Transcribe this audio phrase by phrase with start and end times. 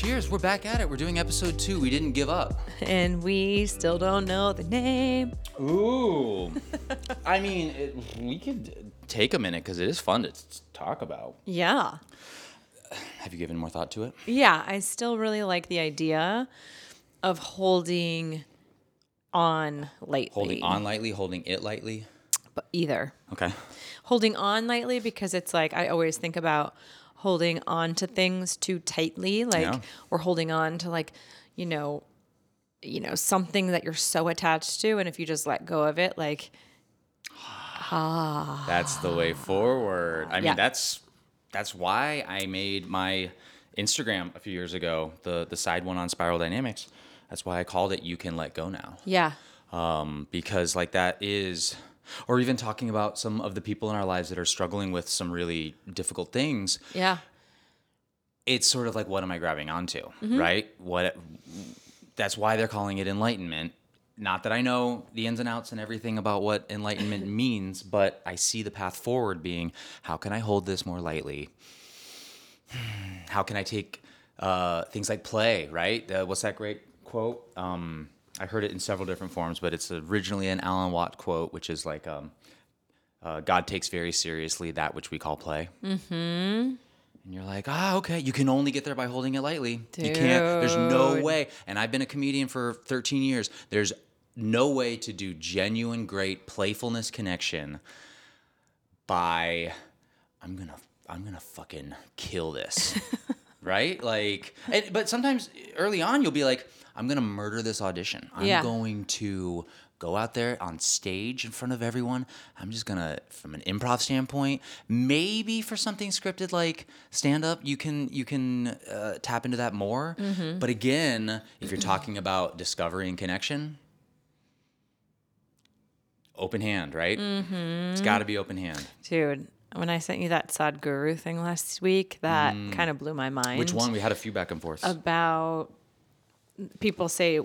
[0.00, 0.30] Cheers.
[0.30, 0.88] We're back at it.
[0.88, 1.78] We're doing episode two.
[1.78, 2.58] We didn't give up.
[2.80, 5.36] And we still don't know the name.
[5.60, 6.50] Ooh.
[7.26, 10.32] I mean, it, we could take a minute because it is fun to
[10.72, 11.34] talk about.
[11.44, 11.98] Yeah.
[13.18, 14.14] Have you given more thought to it?
[14.24, 16.48] Yeah, I still really like the idea
[17.22, 18.46] of holding
[19.34, 20.30] on lightly.
[20.32, 22.06] Holding on lightly, holding it lightly.
[22.54, 23.12] But either.
[23.34, 23.52] Okay.
[24.04, 26.74] Holding on lightly because it's like I always think about
[27.20, 29.80] holding on to things too tightly, like Yeah.
[30.10, 31.12] or holding on to like,
[31.56, 32.02] you know,
[32.82, 35.98] you know, something that you're so attached to and if you just let go of
[35.98, 36.50] it, like
[37.92, 38.64] ah.
[38.66, 40.28] That's the way forward.
[40.30, 40.54] I mean, Yeah.
[40.54, 41.00] that's
[41.52, 43.30] that's why I made my
[43.76, 46.88] Instagram a few years ago, the the side one on Spiral Dynamics.
[47.28, 49.32] That's why I called it "You Can Let Go Now," yeah.
[49.72, 51.76] um, because like that is,
[52.28, 55.08] or even talking about some of the people in our lives that are struggling with
[55.08, 56.78] some really difficult things.
[56.94, 57.18] Yeah.
[58.46, 60.38] It's sort of like, what am I grabbing onto, Mm-hmm.
[60.38, 60.68] right?
[60.78, 61.16] What?
[62.16, 63.72] That's why they're calling it enlightenment.
[64.16, 68.20] Not that I know the ins and outs and everything about what enlightenment means, but
[68.26, 71.48] I see the path forward being how can I hold this more lightly?
[73.28, 74.02] How can I take
[74.38, 76.10] uh, things like play, right?
[76.10, 77.42] Uh, what's that great quote?
[77.56, 78.08] Um,
[78.40, 81.68] I heard it in several different forms, but it's originally an Alan Watts quote, which
[81.70, 82.30] is like, um,
[83.22, 85.68] uh, God takes very seriously that which we call play.
[87.22, 88.18] And you're like, ah, okay.
[88.18, 89.82] You can only get there by holding it lightly.
[89.98, 90.42] You can't.
[90.62, 91.48] There's no way.
[91.66, 93.50] And I've been a comedian for 13 years.
[93.68, 93.92] There's
[94.34, 97.78] no way to do genuine, great playfulness connection
[99.06, 99.72] by,
[100.42, 100.76] I'm gonna,
[101.08, 102.98] I'm gonna fucking kill this,
[103.70, 104.02] right?
[104.02, 108.28] Like, and, but sometimes early on you'll be like, I'm gonna murder this audition.
[108.34, 108.62] I'm Yeah.
[108.62, 109.64] going to
[110.00, 112.24] go out there on stage in front of everyone.
[112.58, 117.76] I'm just gonna, from an improv standpoint, maybe for something scripted like stand up, you
[117.76, 120.16] can you can uh, tap into that more.
[120.58, 123.78] But again, if you're talking about discovery and connection,
[126.36, 127.18] open hand, right?
[127.92, 128.84] It's got to be open hand.
[129.04, 133.30] Dude, when I sent you that Sadhguru thing last week, that kind of blew my
[133.30, 133.56] mind.
[133.56, 133.58] Mm.
[133.58, 133.92] Which one?
[133.92, 134.84] We had a few back and forths.
[134.84, 135.72] About
[136.80, 137.40] people say,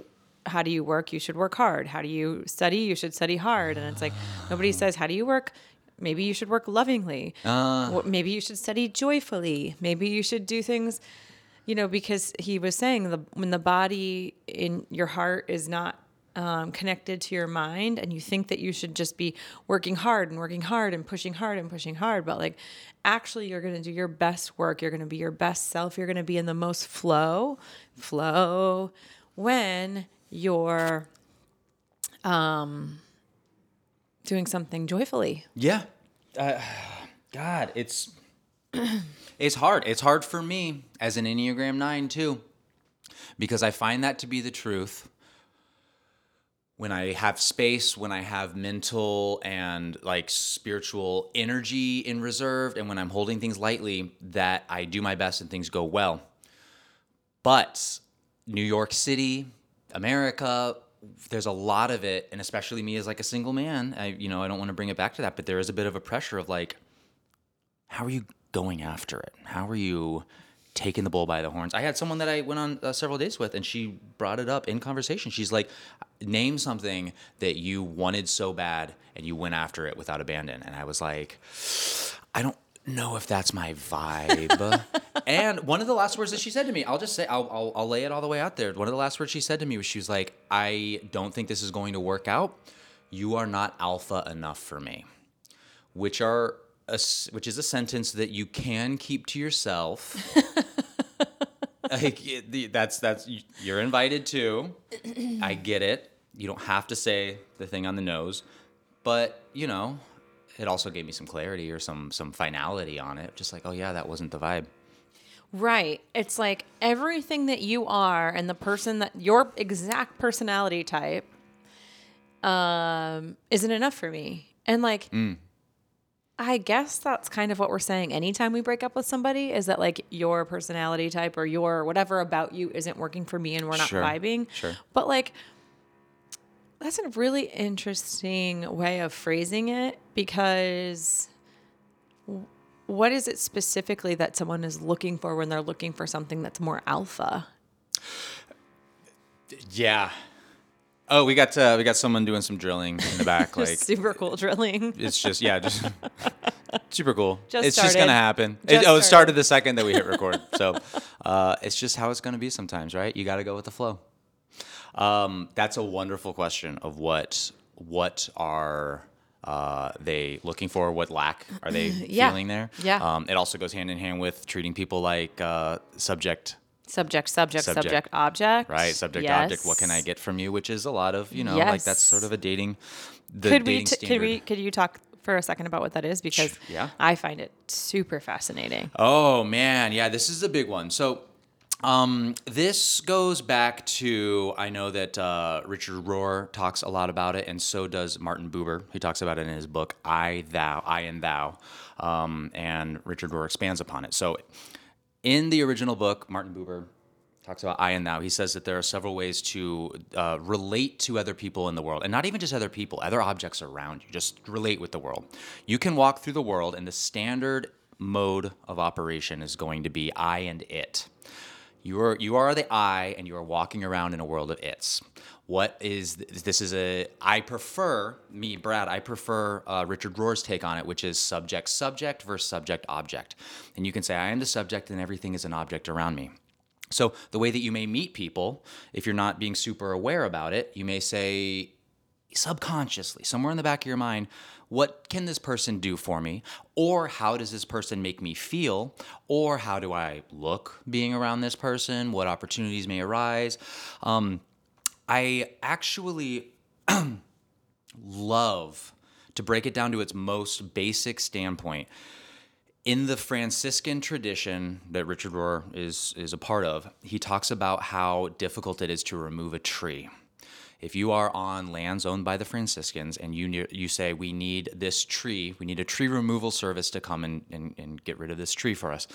[0.46, 1.14] how do you work?
[1.14, 1.88] You should work hard.
[1.88, 2.78] How do you study?
[2.80, 3.78] You should study hard.
[3.78, 4.14] And it's like,
[4.50, 5.52] nobody says, how do you work?
[6.00, 7.34] Maybe you should work lovingly.
[7.44, 9.76] Wh- Maybe you should study joyfully.
[9.80, 11.00] Maybe you should do things,
[11.66, 15.98] you know, because he was saying the when the body in your heart is not
[16.36, 19.36] um, connected to your mind, and you think that you should just be
[19.68, 22.58] working hard and working hard and pushing hard and pushing hard, but like
[23.04, 24.82] actually you're going to do your best work.
[24.82, 25.98] You're going to be your best self.
[25.98, 27.58] You're going to be in the most flow,
[27.96, 28.92] flow
[29.36, 31.08] when you're
[32.24, 33.00] um,
[34.26, 35.46] doing something joyfully.
[35.56, 35.84] Yeah.
[36.38, 36.60] Uh,
[37.32, 38.12] God, it's
[39.40, 39.84] it's hard.
[39.86, 42.42] It's hard for me as an Enneagram 9 too.
[43.38, 45.10] Because I find that to be the truth.
[46.78, 52.90] When I have space, when I have mental and like spiritual energy in reserve, and
[52.90, 56.22] when I'm holding things lightly, that I do my best and things go well.
[57.44, 58.00] But
[58.46, 59.48] New York City,
[59.94, 60.76] America,
[61.30, 63.96] there's a lot of it, and especially me as like a single man.
[63.98, 65.70] I, you know, I don't want to bring it back to that, but there is
[65.70, 66.76] a bit of a pressure of like,
[67.88, 69.34] how are you going after it?
[69.44, 70.24] How are you
[70.74, 71.74] taking the bull by the horns?
[71.74, 74.50] I had someone that I went on uh, several dates with, and she brought it
[74.50, 75.32] up in conversation.
[75.32, 75.70] She's like,
[76.22, 80.64] name something that you wanted so bad and you went after it without abandon.
[80.64, 81.40] And I was like,
[82.34, 84.82] I don't know if that's my vibe.
[85.28, 87.48] and one of the last words that she said to me, I'll just say, I'll,
[87.52, 88.74] I'll, I'll lay it all the way out there.
[88.74, 91.34] One of the last words she said to me was, she was like, I don't
[91.34, 92.58] think this is going to work out.
[93.10, 95.06] You are not alpha enough for me,
[95.94, 96.56] which are
[96.88, 97.00] a
[97.32, 100.36] which is a sentence that you can keep to yourself.
[101.92, 102.22] like
[102.72, 103.28] that's that's
[103.62, 104.74] you're invited to.
[105.42, 106.12] I get it.
[106.36, 108.44] You don't have to say the thing on the nose,
[109.04, 110.00] but you know,
[110.58, 113.36] it also gave me some clarity or some some finality on it.
[113.36, 114.66] Just like, oh yeah, that wasn't the vibe.
[115.54, 116.02] Right.
[116.14, 121.26] It's like everything that you are and the person that your exact personality type
[122.44, 124.48] um isn't enough for me.
[124.66, 125.10] And like
[126.38, 129.68] I guess that's kind of what we're saying anytime we break up with somebody is
[129.68, 133.66] that like your personality type or your whatever about you isn't working for me and
[133.70, 134.48] we're not Sure, vibing.
[134.52, 134.76] sure.
[134.94, 135.32] But like
[136.80, 141.30] that's a really interesting way of phrasing it because
[142.88, 146.60] what is it specifically that someone is looking for when they're looking for something that's
[146.60, 147.48] more alpha?
[149.72, 150.10] Yeah.
[151.08, 153.56] Oh, we got uh, we got someone doing some drilling in the back.
[153.58, 154.94] like Super cool drilling.
[154.98, 155.86] it's just yeah, just
[156.90, 157.40] super cool.
[157.48, 158.58] Just it's just gonna happen.
[158.68, 159.36] It- oh, it started started.
[159.36, 160.42] the second that we hit record.
[160.56, 160.76] so
[161.24, 163.16] uh, it's just how it's gonna be sometimes, right?
[163.16, 164.00] You got to go with the flow.
[164.96, 169.06] Um, that's a wonderful question of what what are
[169.44, 170.92] uh, they looking for?
[170.92, 172.30] What lack are they Yeah.
[172.30, 172.72] feeling there?
[172.82, 172.98] Yeah.
[172.98, 176.56] Um, it also goes hand in hand with treating people like uh, subject
[176.88, 177.84] Subject, subject, Subject.
[177.84, 178.70] subject, object.
[178.70, 178.94] right?
[178.94, 179.66] Subject object.
[179.66, 180.52] What can I get from you?
[180.52, 182.78] Which is a lot of you know, like that's sort of a dating.
[183.34, 183.84] The Could we?
[183.84, 184.40] T- could we?
[184.40, 186.22] Could you talk for a second about what that is?
[186.22, 186.90] Because yeah.
[187.00, 188.92] I find it super fascinating.
[188.98, 190.92] Oh man, yeah, this is a big one.
[190.92, 191.22] So,
[191.84, 197.36] um, this goes back to I know that uh, Richard Rohr talks a lot about
[197.36, 198.84] it, and so does Martin Buber.
[198.94, 201.58] He talks about it in his book "I Thou," I and Thou,
[202.00, 204.14] um, and Richard Rohr expands upon it.
[204.14, 204.38] So,
[205.26, 206.86] in the original book, Martin Buber
[207.44, 208.22] talks about I and thou.
[208.22, 211.82] He says that there are several ways to uh, relate to other people in the
[211.82, 214.12] world, and not even just other people, other objects around you.
[214.12, 215.26] Just relate with the world.
[215.66, 217.68] You can walk through the world, and the standard
[217.98, 221.10] mode of operation is going to be I and it.
[221.82, 224.60] You are you are the I, and you are walking around in a world of
[224.60, 225.02] its.
[225.48, 226.60] What is this?
[226.60, 228.88] Is a I prefer me, Brad.
[228.88, 233.36] I prefer uh, Richard Rohr's take on it, which is subject subject versus subject object.
[233.78, 236.32] And you can say I am the subject, and everything is an object around me.
[236.90, 238.64] So the way that you may meet people,
[238.94, 241.74] if you're not being super aware about it, you may say
[242.34, 244.28] subconsciously, somewhere in the back of your mind,
[244.70, 246.44] what can this person do for me?
[246.76, 248.96] Or how does this person make me feel?
[249.28, 252.12] Or how do I look being around this person?
[252.12, 253.58] What opportunities may arise?
[254.04, 254.42] Um,
[255.08, 256.54] I actually
[258.04, 258.94] love
[259.36, 261.88] to break it down to its most basic standpoint
[262.86, 267.82] in the Franciscan tradition that Richard Rohr is is a part of, he talks about
[267.82, 270.10] how difficult it is to remove a tree.
[270.82, 274.70] If you are on lands owned by the Franciscans and you you say we need
[274.74, 278.30] this tree, we need a tree removal service to come and, and, and get rid
[278.30, 279.08] of this tree for us,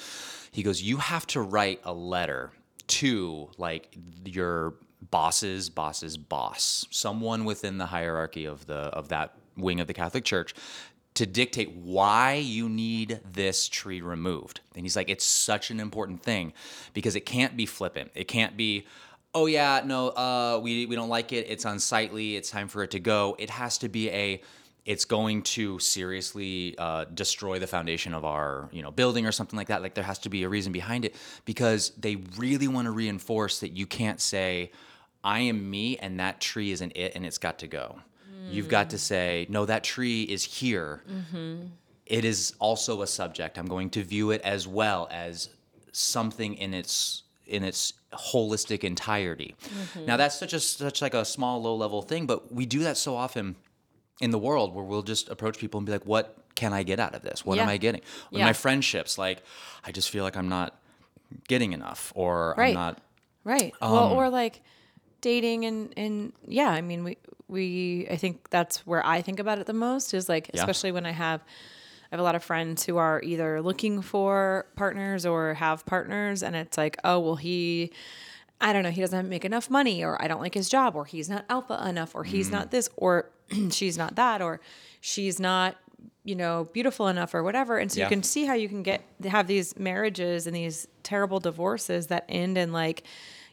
[0.50, 2.50] he goes, you have to write a letter
[2.88, 4.74] to like your
[5.10, 10.24] boss's bosses, boss, someone within the hierarchy of the of that wing of the Catholic
[10.24, 10.54] Church,
[11.14, 14.60] to dictate why you need this tree removed.
[14.74, 16.52] And he's like, it's such an important thing
[16.94, 18.10] because it can't be flippant.
[18.14, 18.86] It can't be,
[19.34, 21.46] oh yeah, no, uh, we we don't like it.
[21.48, 22.36] It's unsightly.
[22.36, 23.36] It's time for it to go.
[23.38, 24.42] It has to be a
[24.86, 29.56] it's going to seriously uh, destroy the foundation of our you know building or something
[29.56, 31.14] like that like there has to be a reason behind it
[31.44, 34.70] because they really want to reinforce that you can't say
[35.24, 38.00] i am me and that tree isn't it and it's got to go
[38.48, 41.02] you've got to say no that tree is here
[42.06, 45.50] It is also a subject i'm going to view it as well as
[45.92, 49.54] something in its in its holistic entirety
[50.06, 52.96] now that's such a such like a small low level thing but we do that
[52.96, 53.56] so often
[54.20, 57.00] in the world where we'll just approach people and be like, what can I get
[57.00, 57.42] out of this?
[57.46, 58.02] What am I getting?
[58.30, 58.44] With Yeah.
[58.44, 59.42] my friendships, like,
[59.82, 60.78] I just feel like I'm not
[61.48, 62.98] getting enough or I'm not.
[63.44, 63.72] Right.
[63.80, 64.60] Um, well, or like
[65.20, 67.16] dating and and yeah, I mean we
[67.48, 70.60] we I think that's where I think about it the most is like Yeah.
[70.60, 71.40] especially when I have
[72.12, 76.42] I have a lot of friends who are either looking for partners or have partners
[76.42, 77.92] and it's like, "Oh, well he
[78.60, 81.04] I don't know, he doesn't make enough money or I don't like his job or
[81.06, 82.28] he's not alpha enough or Mm.
[82.28, 83.30] he's not this or
[83.70, 84.60] she's not that or
[85.00, 85.76] she's not
[86.24, 88.04] you know beautiful enough or whatever and so Yeah.
[88.06, 92.24] you can see how you can get have these marriages and these terrible divorces that
[92.28, 93.02] end in like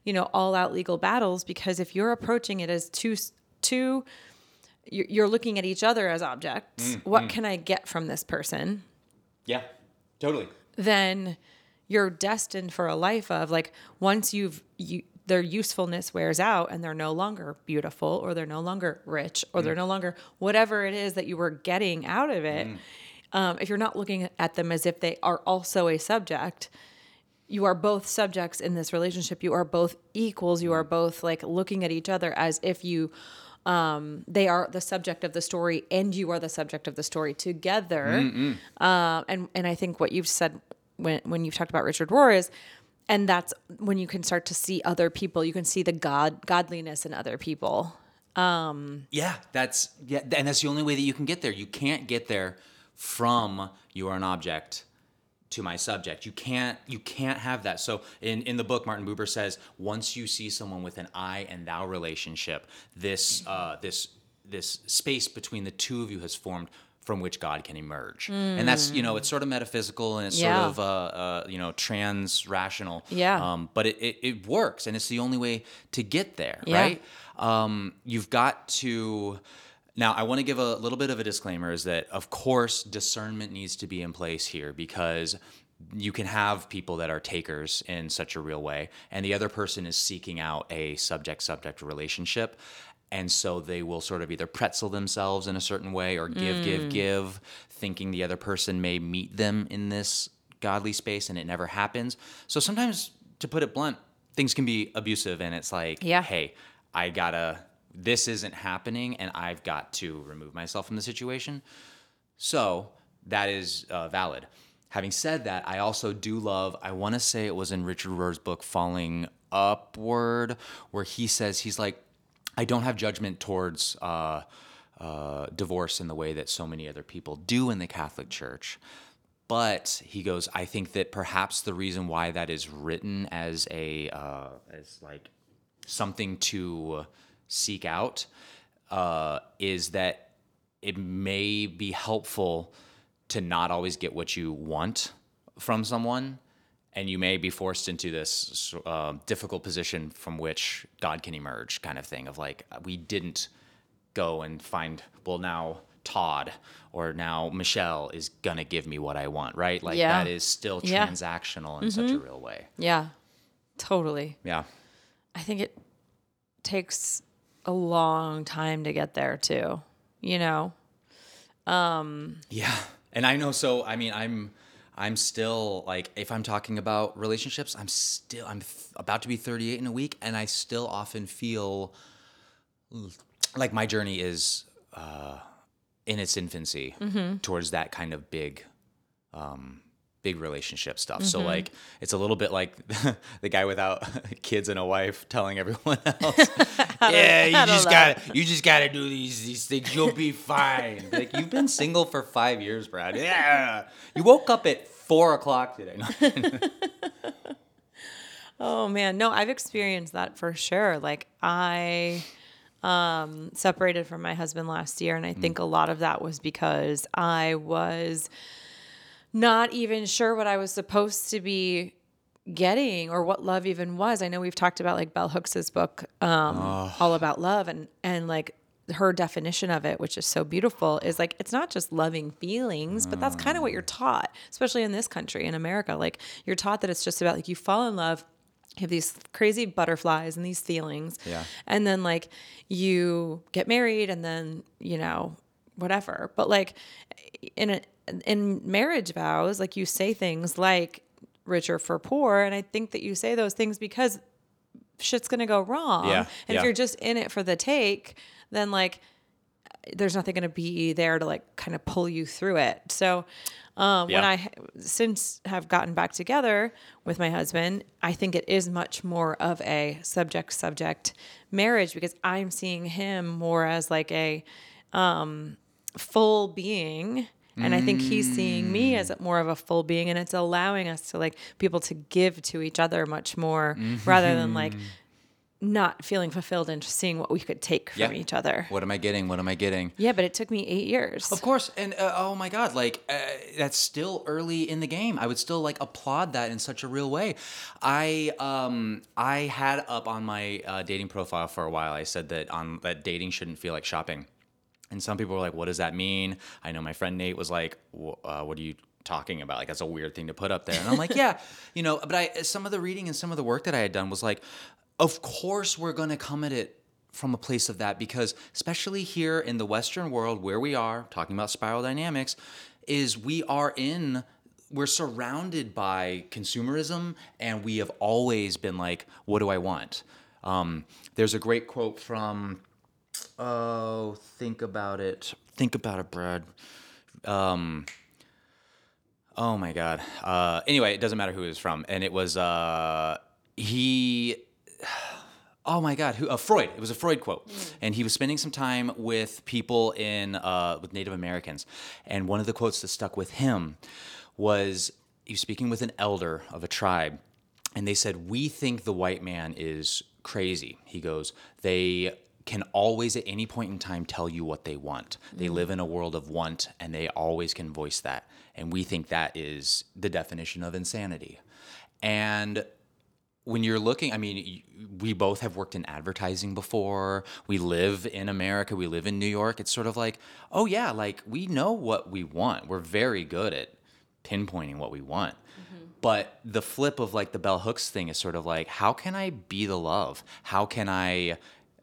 [0.08, 3.16] you know all out legal battles because if you're approaching it as two
[3.62, 4.04] two
[4.90, 8.84] you're looking at each other as objects Mm, what can i get from this person?
[9.46, 9.62] Yeah,
[10.20, 10.48] totally.
[10.78, 11.38] then
[11.90, 16.82] you're destined for a life of like once you've you their usefulness wears out and
[16.82, 20.94] they're no longer beautiful or they're no longer rich or they're no longer whatever it
[20.94, 22.66] is that you were getting out of it
[23.34, 26.70] um, if you're not looking at them as if they are also a subject
[27.48, 31.44] you are both subjects in this relationship you are both equals you are both like
[31.44, 33.12] looking at each other as if you
[33.66, 37.04] um, they are the subject of the story and you are the subject of the
[37.04, 38.06] story together
[38.78, 40.62] um, and and I think what you've said
[40.98, 42.52] when when you've talked about Richard Rohr is,
[43.08, 45.46] and that's when you can start to see other people.
[45.46, 47.96] You can see the god godliness in other people.
[48.36, 51.52] Um, yeah, that's yeah, and that's the only way that you can get there.
[51.52, 52.58] You can't get there
[52.96, 54.84] from you are an object
[55.52, 56.26] to my subject.
[56.26, 57.80] You can't you can't have that.
[57.80, 61.46] So in in the book, Martin Buber says once you see someone with an I
[61.50, 64.08] and thou relationship, this uh, this
[64.50, 66.70] this space between the two of you has formed
[67.04, 68.30] from which God can emerge.
[68.30, 70.58] And that's, you know, it's sort of metaphysical and it's Yeah.
[70.58, 73.06] sort of, uh, uh, you know, trans rational.
[73.10, 73.42] Yeah.
[73.54, 75.64] Um, but it, it, it works and it's the only way
[75.94, 76.82] to get there, Yeah.
[76.82, 77.02] right?
[77.38, 79.40] Um, you've got to.
[79.98, 82.84] Now, I want to give a little bit of a disclaimer is that, of course,
[82.84, 85.36] discernment needs to be in place here because
[85.94, 89.50] you can have people that are takers in such a real way, and the other
[89.50, 92.60] person is seeking out a subject subject relationship.
[93.12, 96.64] And so they will sort of either pretzel themselves in a certain way or give,
[96.64, 96.90] give, mm.
[96.90, 97.40] give,
[97.70, 102.18] thinking the other person may meet them in this godly space and it never happens.
[102.48, 103.96] So sometimes, to put it blunt,
[104.36, 106.22] things can be abusive and it's like, Yeah.
[106.22, 106.54] hey,
[106.94, 107.60] I gotta,
[107.98, 111.62] this isn't happening and I've got to remove myself from the situation.
[112.38, 112.90] So
[113.26, 114.46] that is uh, valid.
[114.90, 118.12] Having said that, I also do love, I want to say it was in Richard
[118.12, 120.58] Rohr's book, Falling Upward,
[120.92, 122.02] where he says, he's like,
[122.56, 124.44] I don't have judgment towards uh,
[125.00, 128.80] uh, divorce in the way that so many other people do in the Catholic Church.
[129.48, 134.10] But he goes, I think that perhaps the reason why that is written as a,
[134.10, 135.30] uh, as like
[135.86, 137.06] something to
[137.48, 138.26] seek out
[138.92, 140.30] uh, is that
[140.82, 142.74] it may be helpful
[143.30, 145.12] to not always get what you want
[145.60, 146.40] from someone
[146.94, 151.82] and you may be forced into this uh, difficult position from which god can emerge
[151.82, 153.50] kind of thing of like we didn't
[154.14, 156.54] go and find well now todd
[156.94, 160.24] or now michelle is gonna give me what i want right like Yeah.
[160.24, 161.06] that is still Yeah.
[161.06, 161.14] Mm-hmm.
[161.14, 163.08] transactional in such a real way Yeah.
[163.78, 164.38] Totally.
[164.44, 164.64] yeah
[165.36, 165.78] I think it
[166.64, 167.22] takes
[167.68, 169.82] a long time to get there too.
[170.22, 170.74] You know?
[171.66, 172.76] Um Yeah.
[173.14, 174.52] And I know so I mean I'm
[174.98, 179.38] I'm still like if I'm talking about relationships, I'm still I'm th- about to be
[179.38, 181.94] 38 in a week and I still often feel
[183.56, 185.38] like my journey is uh
[186.06, 186.96] in its infancy
[187.42, 188.64] towards that kind of big
[189.34, 189.82] um
[190.28, 191.24] big relationship stuff.
[191.24, 192.76] So like it's a little bit like
[193.42, 194.04] the guy without
[194.42, 196.50] kids and a wife telling everyone else,
[197.00, 198.18] "Yeah, you just that.
[198.18, 199.96] got to you just got to do these these things.
[199.96, 203.16] You'll be fine." like you've been single for five years, Brad.
[203.16, 205.98] Yeah, you woke up at four o'clock today.
[208.60, 211.00] Oh man, no, I've experienced that for sure.
[211.00, 212.22] Like I
[212.84, 216.40] um separated from my husband last year and I think a lot of that was
[216.40, 218.30] because I was
[219.34, 221.94] not even sure what I was supposed to be
[222.54, 224.22] getting or what love even was.
[224.22, 226.58] I know we've talked about like Bell Hooks's book um
[227.00, 228.56] all about love and and like
[228.94, 233.06] her definition of it, which is so beautiful, is like it's not just loving feelings,
[233.06, 235.96] but that's kind of what you're taught, especially in this country, in America.
[235.96, 238.24] Like you're taught that it's just about like you fall in love,
[238.78, 241.18] you have these crazy butterflies and these feelings.
[241.26, 241.44] Yeah.
[241.66, 242.30] And then like
[242.70, 245.36] you get married and then, you know,
[245.76, 246.32] whatever.
[246.36, 246.76] But like
[247.56, 247.82] in a
[248.26, 251.04] in marriage vows, like you say things like
[251.46, 252.42] richer for poor.
[252.42, 254.20] And I think that you say those things because
[255.00, 256.08] shit's gonna go wrong.
[256.08, 256.60] Yeah, And yeah.
[256.60, 258.18] if you're just in it for the take,
[258.52, 259.00] then like
[259.96, 262.82] there's nothing going to be there to like kind of pull you through it.
[262.90, 263.26] So
[263.76, 264.50] um, when I
[264.80, 266.74] since have gotten back together
[267.06, 271.14] with my husband, I think it is much more of a subject subject
[271.52, 274.44] marriage because I'm seeing him more as like a
[274.94, 275.58] um,
[275.98, 277.28] full being.
[277.60, 280.88] And I think he's seeing me as more of a full being, and it's allowing
[280.88, 284.74] us to like people to give to each other much more rather than like
[285.60, 288.12] not feeling fulfilled and just seeing what we could take from Yeah.
[288.12, 288.68] each other.
[288.70, 289.28] what am I getting?
[289.28, 289.92] What am I getting?
[289.98, 291.32] Yeah, but it took me eight years.
[291.32, 293.18] Of course, and uh, oh my God, like uh,
[293.58, 295.18] that's still early in the game.
[295.18, 297.34] I would still like applaud that in such a real way.
[297.82, 301.92] I um I had up on my uh, dating profile for a while.
[301.92, 304.28] I said that on that dating shouldn't feel like shopping,
[304.92, 307.52] and some people were like, "What does that mean?" I know my friend Nate was
[307.52, 310.66] like, uh, "What are you?" talking about like that's a weird thing to put up
[310.66, 311.40] there and i'm like yeah
[311.74, 313.78] you know but i some of the reading and some of the work that i
[313.78, 314.44] had done was like
[315.00, 316.82] of course we're going to come at it
[317.14, 321.08] from a place of that because especially here in the western world where we are
[321.10, 322.36] talking about spiral dynamics
[322.86, 324.26] is we are in
[324.70, 330.04] we're surrounded by consumerism and we have always been like what do i want
[330.44, 332.60] um, there's a great quote from
[333.40, 336.44] oh think about it think about it brad
[337.26, 337.86] um,
[339.36, 342.38] oh my god uh, anyway it doesn't matter who it was from and it was
[342.38, 343.18] uh,
[343.56, 344.36] he
[345.70, 346.30] Oh my God, who?
[346.30, 346.70] Uh, Freud.
[346.78, 347.46] It was a Freud quote,
[347.82, 351.66] and he was spending some time with people in uh, with Native Americans,
[352.06, 353.76] and one of the quotes that stuck with him
[354.38, 354.94] was
[355.26, 357.20] he was speaking with an elder of a tribe,
[357.76, 362.14] and they said, "We think the white man is crazy." He goes, "They
[362.48, 365.18] can always at any point in time tell you what they want.
[365.28, 365.38] Mm-hmm.
[365.38, 368.28] They live in a world of want and they always can voice that.
[368.56, 371.40] And we think that is the definition of insanity.
[372.02, 372.66] And
[373.44, 374.64] when you're looking, I mean,
[375.00, 377.24] we both have worked in advertising before.
[377.46, 378.76] We live in America.
[378.76, 379.60] We live in New York.
[379.60, 380.18] It's sort of like,
[380.52, 382.68] oh, yeah, like we know what we want.
[382.68, 383.74] We're very good at
[384.24, 385.36] pinpointing what we want.
[386.02, 389.16] But the flip of like the bell hooks thing is sort of like, how can
[389.16, 390.24] I be the love?
[390.44, 391.38] How can I,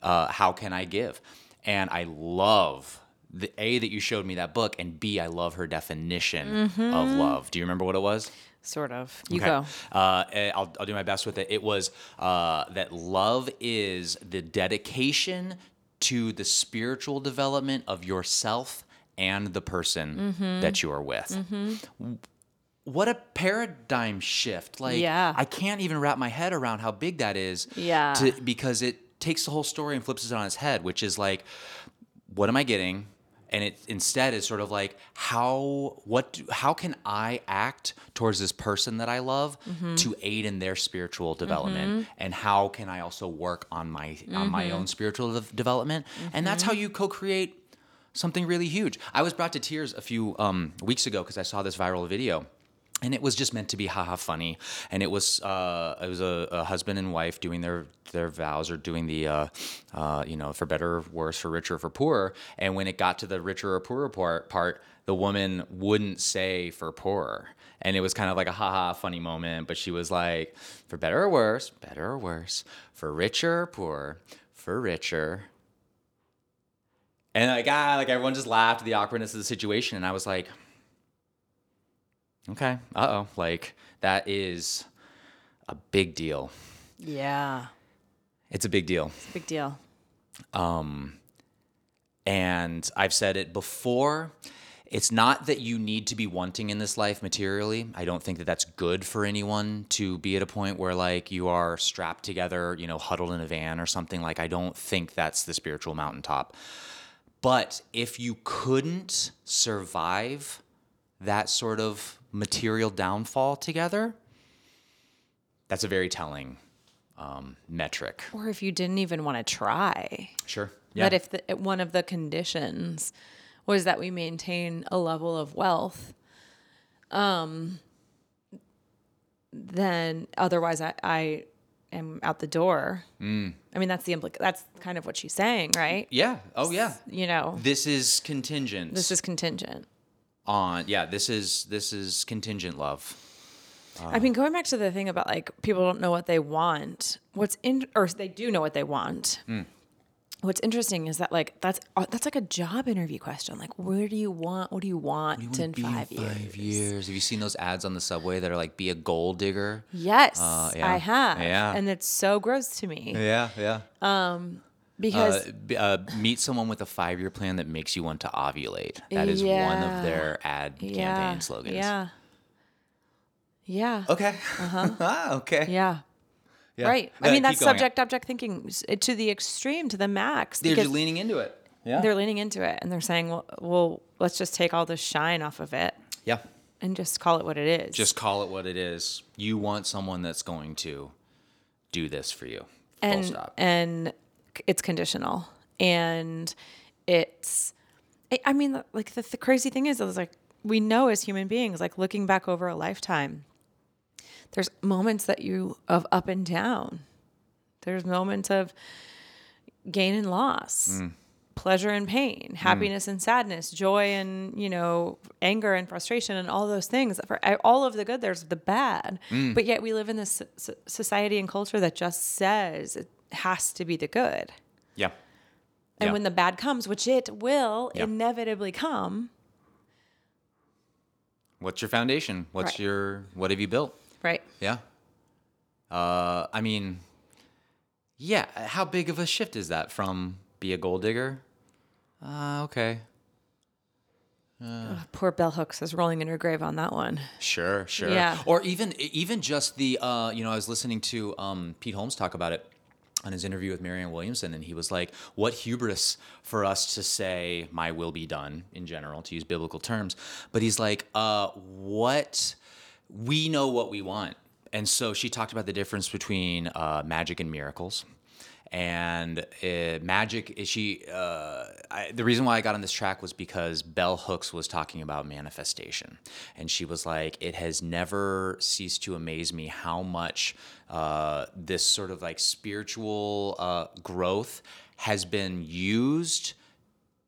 [0.04, 1.20] uh, how can I give?
[1.64, 3.00] And I love
[3.32, 7.10] the A that you showed me that book, and B, I love her definition of
[7.12, 7.50] love.
[7.50, 8.30] Do you remember what it was?
[8.62, 9.22] Sort of.
[9.28, 9.46] You Okay.
[9.46, 9.64] go.
[9.92, 11.48] Uh, eh, I'll, I'll do my best with it.
[11.50, 15.56] It was uh, that love is the dedication
[16.00, 18.84] to the spiritual development of yourself
[19.18, 20.60] and the person Mm-hmm.
[20.60, 21.36] that you are with.
[22.84, 24.78] What a paradigm shift.
[24.80, 25.32] Like, Yeah.
[25.36, 27.66] I can't even wrap my head around how big that is.
[27.76, 28.12] Yeah.
[28.14, 31.18] To, because it takes the whole story and flips it on its head, which is
[31.18, 31.44] like,
[32.34, 33.06] what am I getting?
[33.48, 38.38] And it instead is sort of like how what do, how can I act towards
[38.40, 39.94] this person that I love mm-hmm.
[39.96, 42.10] to aid in their spiritual development, mm-hmm.
[42.18, 44.74] and how can I also work on my on my mm-hmm.
[44.74, 47.50] own spiritual de- development, and that's how you co-create
[48.12, 48.98] something really huge.
[49.12, 52.08] I was brought to tears a few um, weeks ago because I saw this viral
[52.08, 52.46] video.
[53.04, 54.56] And it was just meant to be haha funny,
[54.90, 58.70] and it was uh, it was a, a husband and wife doing their their vows
[58.70, 59.46] or doing the uh,
[59.92, 62.32] uh, you know for better or worse for richer or for poorer.
[62.56, 66.70] And when it got to the richer or poorer part, part, the woman wouldn't say
[66.70, 67.48] for poorer,
[67.82, 69.68] and it was kind of like a haha funny moment.
[69.68, 70.56] But she was like,
[70.88, 74.18] for better or worse, better or worse, for richer or poorer,
[74.54, 75.42] for richer,
[77.34, 80.12] and like ah, like everyone just laughed at the awkwardness of the situation, and I
[80.12, 80.48] was like,
[82.50, 84.84] okay, uh oh, like that is
[85.68, 86.50] a big deal.
[86.98, 87.66] Yeah.
[88.50, 89.10] It's a big deal.
[89.16, 89.78] It's a big deal.
[90.52, 91.14] Um,
[92.26, 94.32] and I've said it before.
[94.86, 97.88] It's not that you need to be wanting in this life materially.
[97.94, 101.32] I don't think that that's good for anyone to be at a point where like
[101.32, 104.22] you are strapped together, you know, huddled in a van or something.
[104.22, 106.54] Like I don't think that's the spiritual mountaintop.
[107.40, 110.62] But if you couldn't survive
[111.20, 114.14] that sort of material downfall together,
[115.68, 116.58] that's a very telling
[117.16, 118.22] um, metric.
[118.32, 120.30] Or if you didn't even want to try.
[120.44, 120.70] Sure.
[120.96, 123.12] That if the, one of the conditions
[123.66, 126.14] was that we maintain a level of wealth,
[127.10, 127.80] um,
[129.52, 131.44] then otherwise I, I
[131.92, 133.04] am out the door.
[133.20, 133.54] Mm.
[133.74, 134.36] I mean, that's the implic.
[134.38, 136.06] That's kind of what she's saying, right?
[136.10, 136.38] yeah.
[136.54, 136.94] Oh yeah.
[137.10, 138.94] You know, This is contingent.
[138.94, 139.86] this is contingent.
[140.46, 141.06] On yeah.
[141.06, 143.16] This is this is contingent love.
[144.04, 147.18] I mean, going back to the thing about like people don't know what they want.
[147.32, 149.42] What's in, or they do know what they want.
[150.40, 153.56] What's interesting is that like that's uh, that's like a job interview question.
[153.58, 154.72] Like, where do you want?
[154.72, 156.56] What do you want in Be five, Five years?
[156.56, 157.06] years.
[157.06, 159.86] Have you seen those ads on the subway that are like "Be a gold digger"?
[159.90, 160.92] Yes, Uh, yeah.
[160.92, 161.40] I have.
[161.40, 161.72] Yeah.
[161.74, 163.80] and it's so gross to me Yeah, yeah.
[164.98, 168.28] Because Uh, b- uh, meet someone with a five-year plan that makes you want to
[168.28, 169.00] ovulate.
[169.10, 171.74] That is one of their ad yeah, campaign slogans.
[171.76, 172.08] yeah,
[173.66, 174.34] yeah, Okay.
[174.60, 175.66] ah, okay.
[175.68, 175.98] yeah.
[176.76, 176.88] Yeah.
[176.88, 177.12] Right.
[177.20, 178.68] I Uh, mean, that's subject object thinking
[179.00, 180.58] to the extreme, to the max.
[180.58, 181.56] They're because- just leaning into it.
[181.86, 182.00] Yeah.
[182.00, 185.42] they're leaning into it and they're saying, well, well, let's just take all the shine
[185.42, 185.92] off of it
[186.24, 186.38] yeah.
[186.80, 187.94] and just call it what it is.
[187.94, 189.22] Just call it what it is.
[189.36, 191.10] You want someone that's going to
[191.92, 192.60] do this for you.
[193.02, 193.52] Full and stop.
[193.58, 194.12] and c-
[194.66, 195.48] it's conditional.
[195.80, 196.54] And
[197.06, 197.72] it's
[198.32, 201.46] I- I mean like the, the crazy thing is is like we know as human
[201.48, 203.44] beings like looking back over a lifetime
[204.52, 207.00] there's moments that you of up and down.
[207.82, 208.72] There's moments of
[209.90, 211.12] gain and loss Mm.
[211.56, 216.66] pleasure and pain happiness and sadness joy and you know anger and frustration and all
[216.68, 217.20] those things.
[217.26, 219.18] For all of the good there's the bad.
[219.30, 219.54] Mm.
[219.54, 220.40] but yet we live in this
[220.86, 224.52] society and culture that just says it has to be the good
[224.96, 225.10] yeah.
[225.98, 226.12] and Yeah.
[226.12, 228.04] when the bad comes which it will Yeah.
[228.04, 229.30] inevitably come
[231.60, 232.46] What's your foundation?
[232.52, 232.78] What's Right.
[232.80, 233.94] your what have you built?
[234.22, 234.78] right Yeah.
[235.90, 237.00] Uh, I mean,
[238.18, 238.46] yeah.
[238.68, 241.40] How big of a shift is that from be a gold digger?
[242.22, 243.00] Uh, okay.
[245.12, 248.08] poor bell hooks is rolling in her grave on that one Sure, sure.
[248.08, 248.38] Yeah.
[248.46, 252.14] Or even even just the uh, you know, I was listening to um, Pete Holmes
[252.14, 252.66] talk about it
[253.24, 257.02] on his interview with Marianne Williamson, and he was like, "What hubris for us to
[257.02, 260.16] say my will be done in general, to use biblical terms."
[260.52, 262.54] But he's like, uh, "What
[263.08, 264.36] we know what we want,"
[264.72, 268.04] and so she talked about the difference between uh, magic and miracles.
[268.72, 273.22] and uh, magic is she uh, I, the reason why i got on this track
[273.22, 276.18] was because bell hooks was talking about manifestation
[276.56, 280.56] and she was like it has never ceased to amaze me how much
[280.94, 284.62] uh, this sort of like spiritual uh, growth
[284.96, 286.54] has been used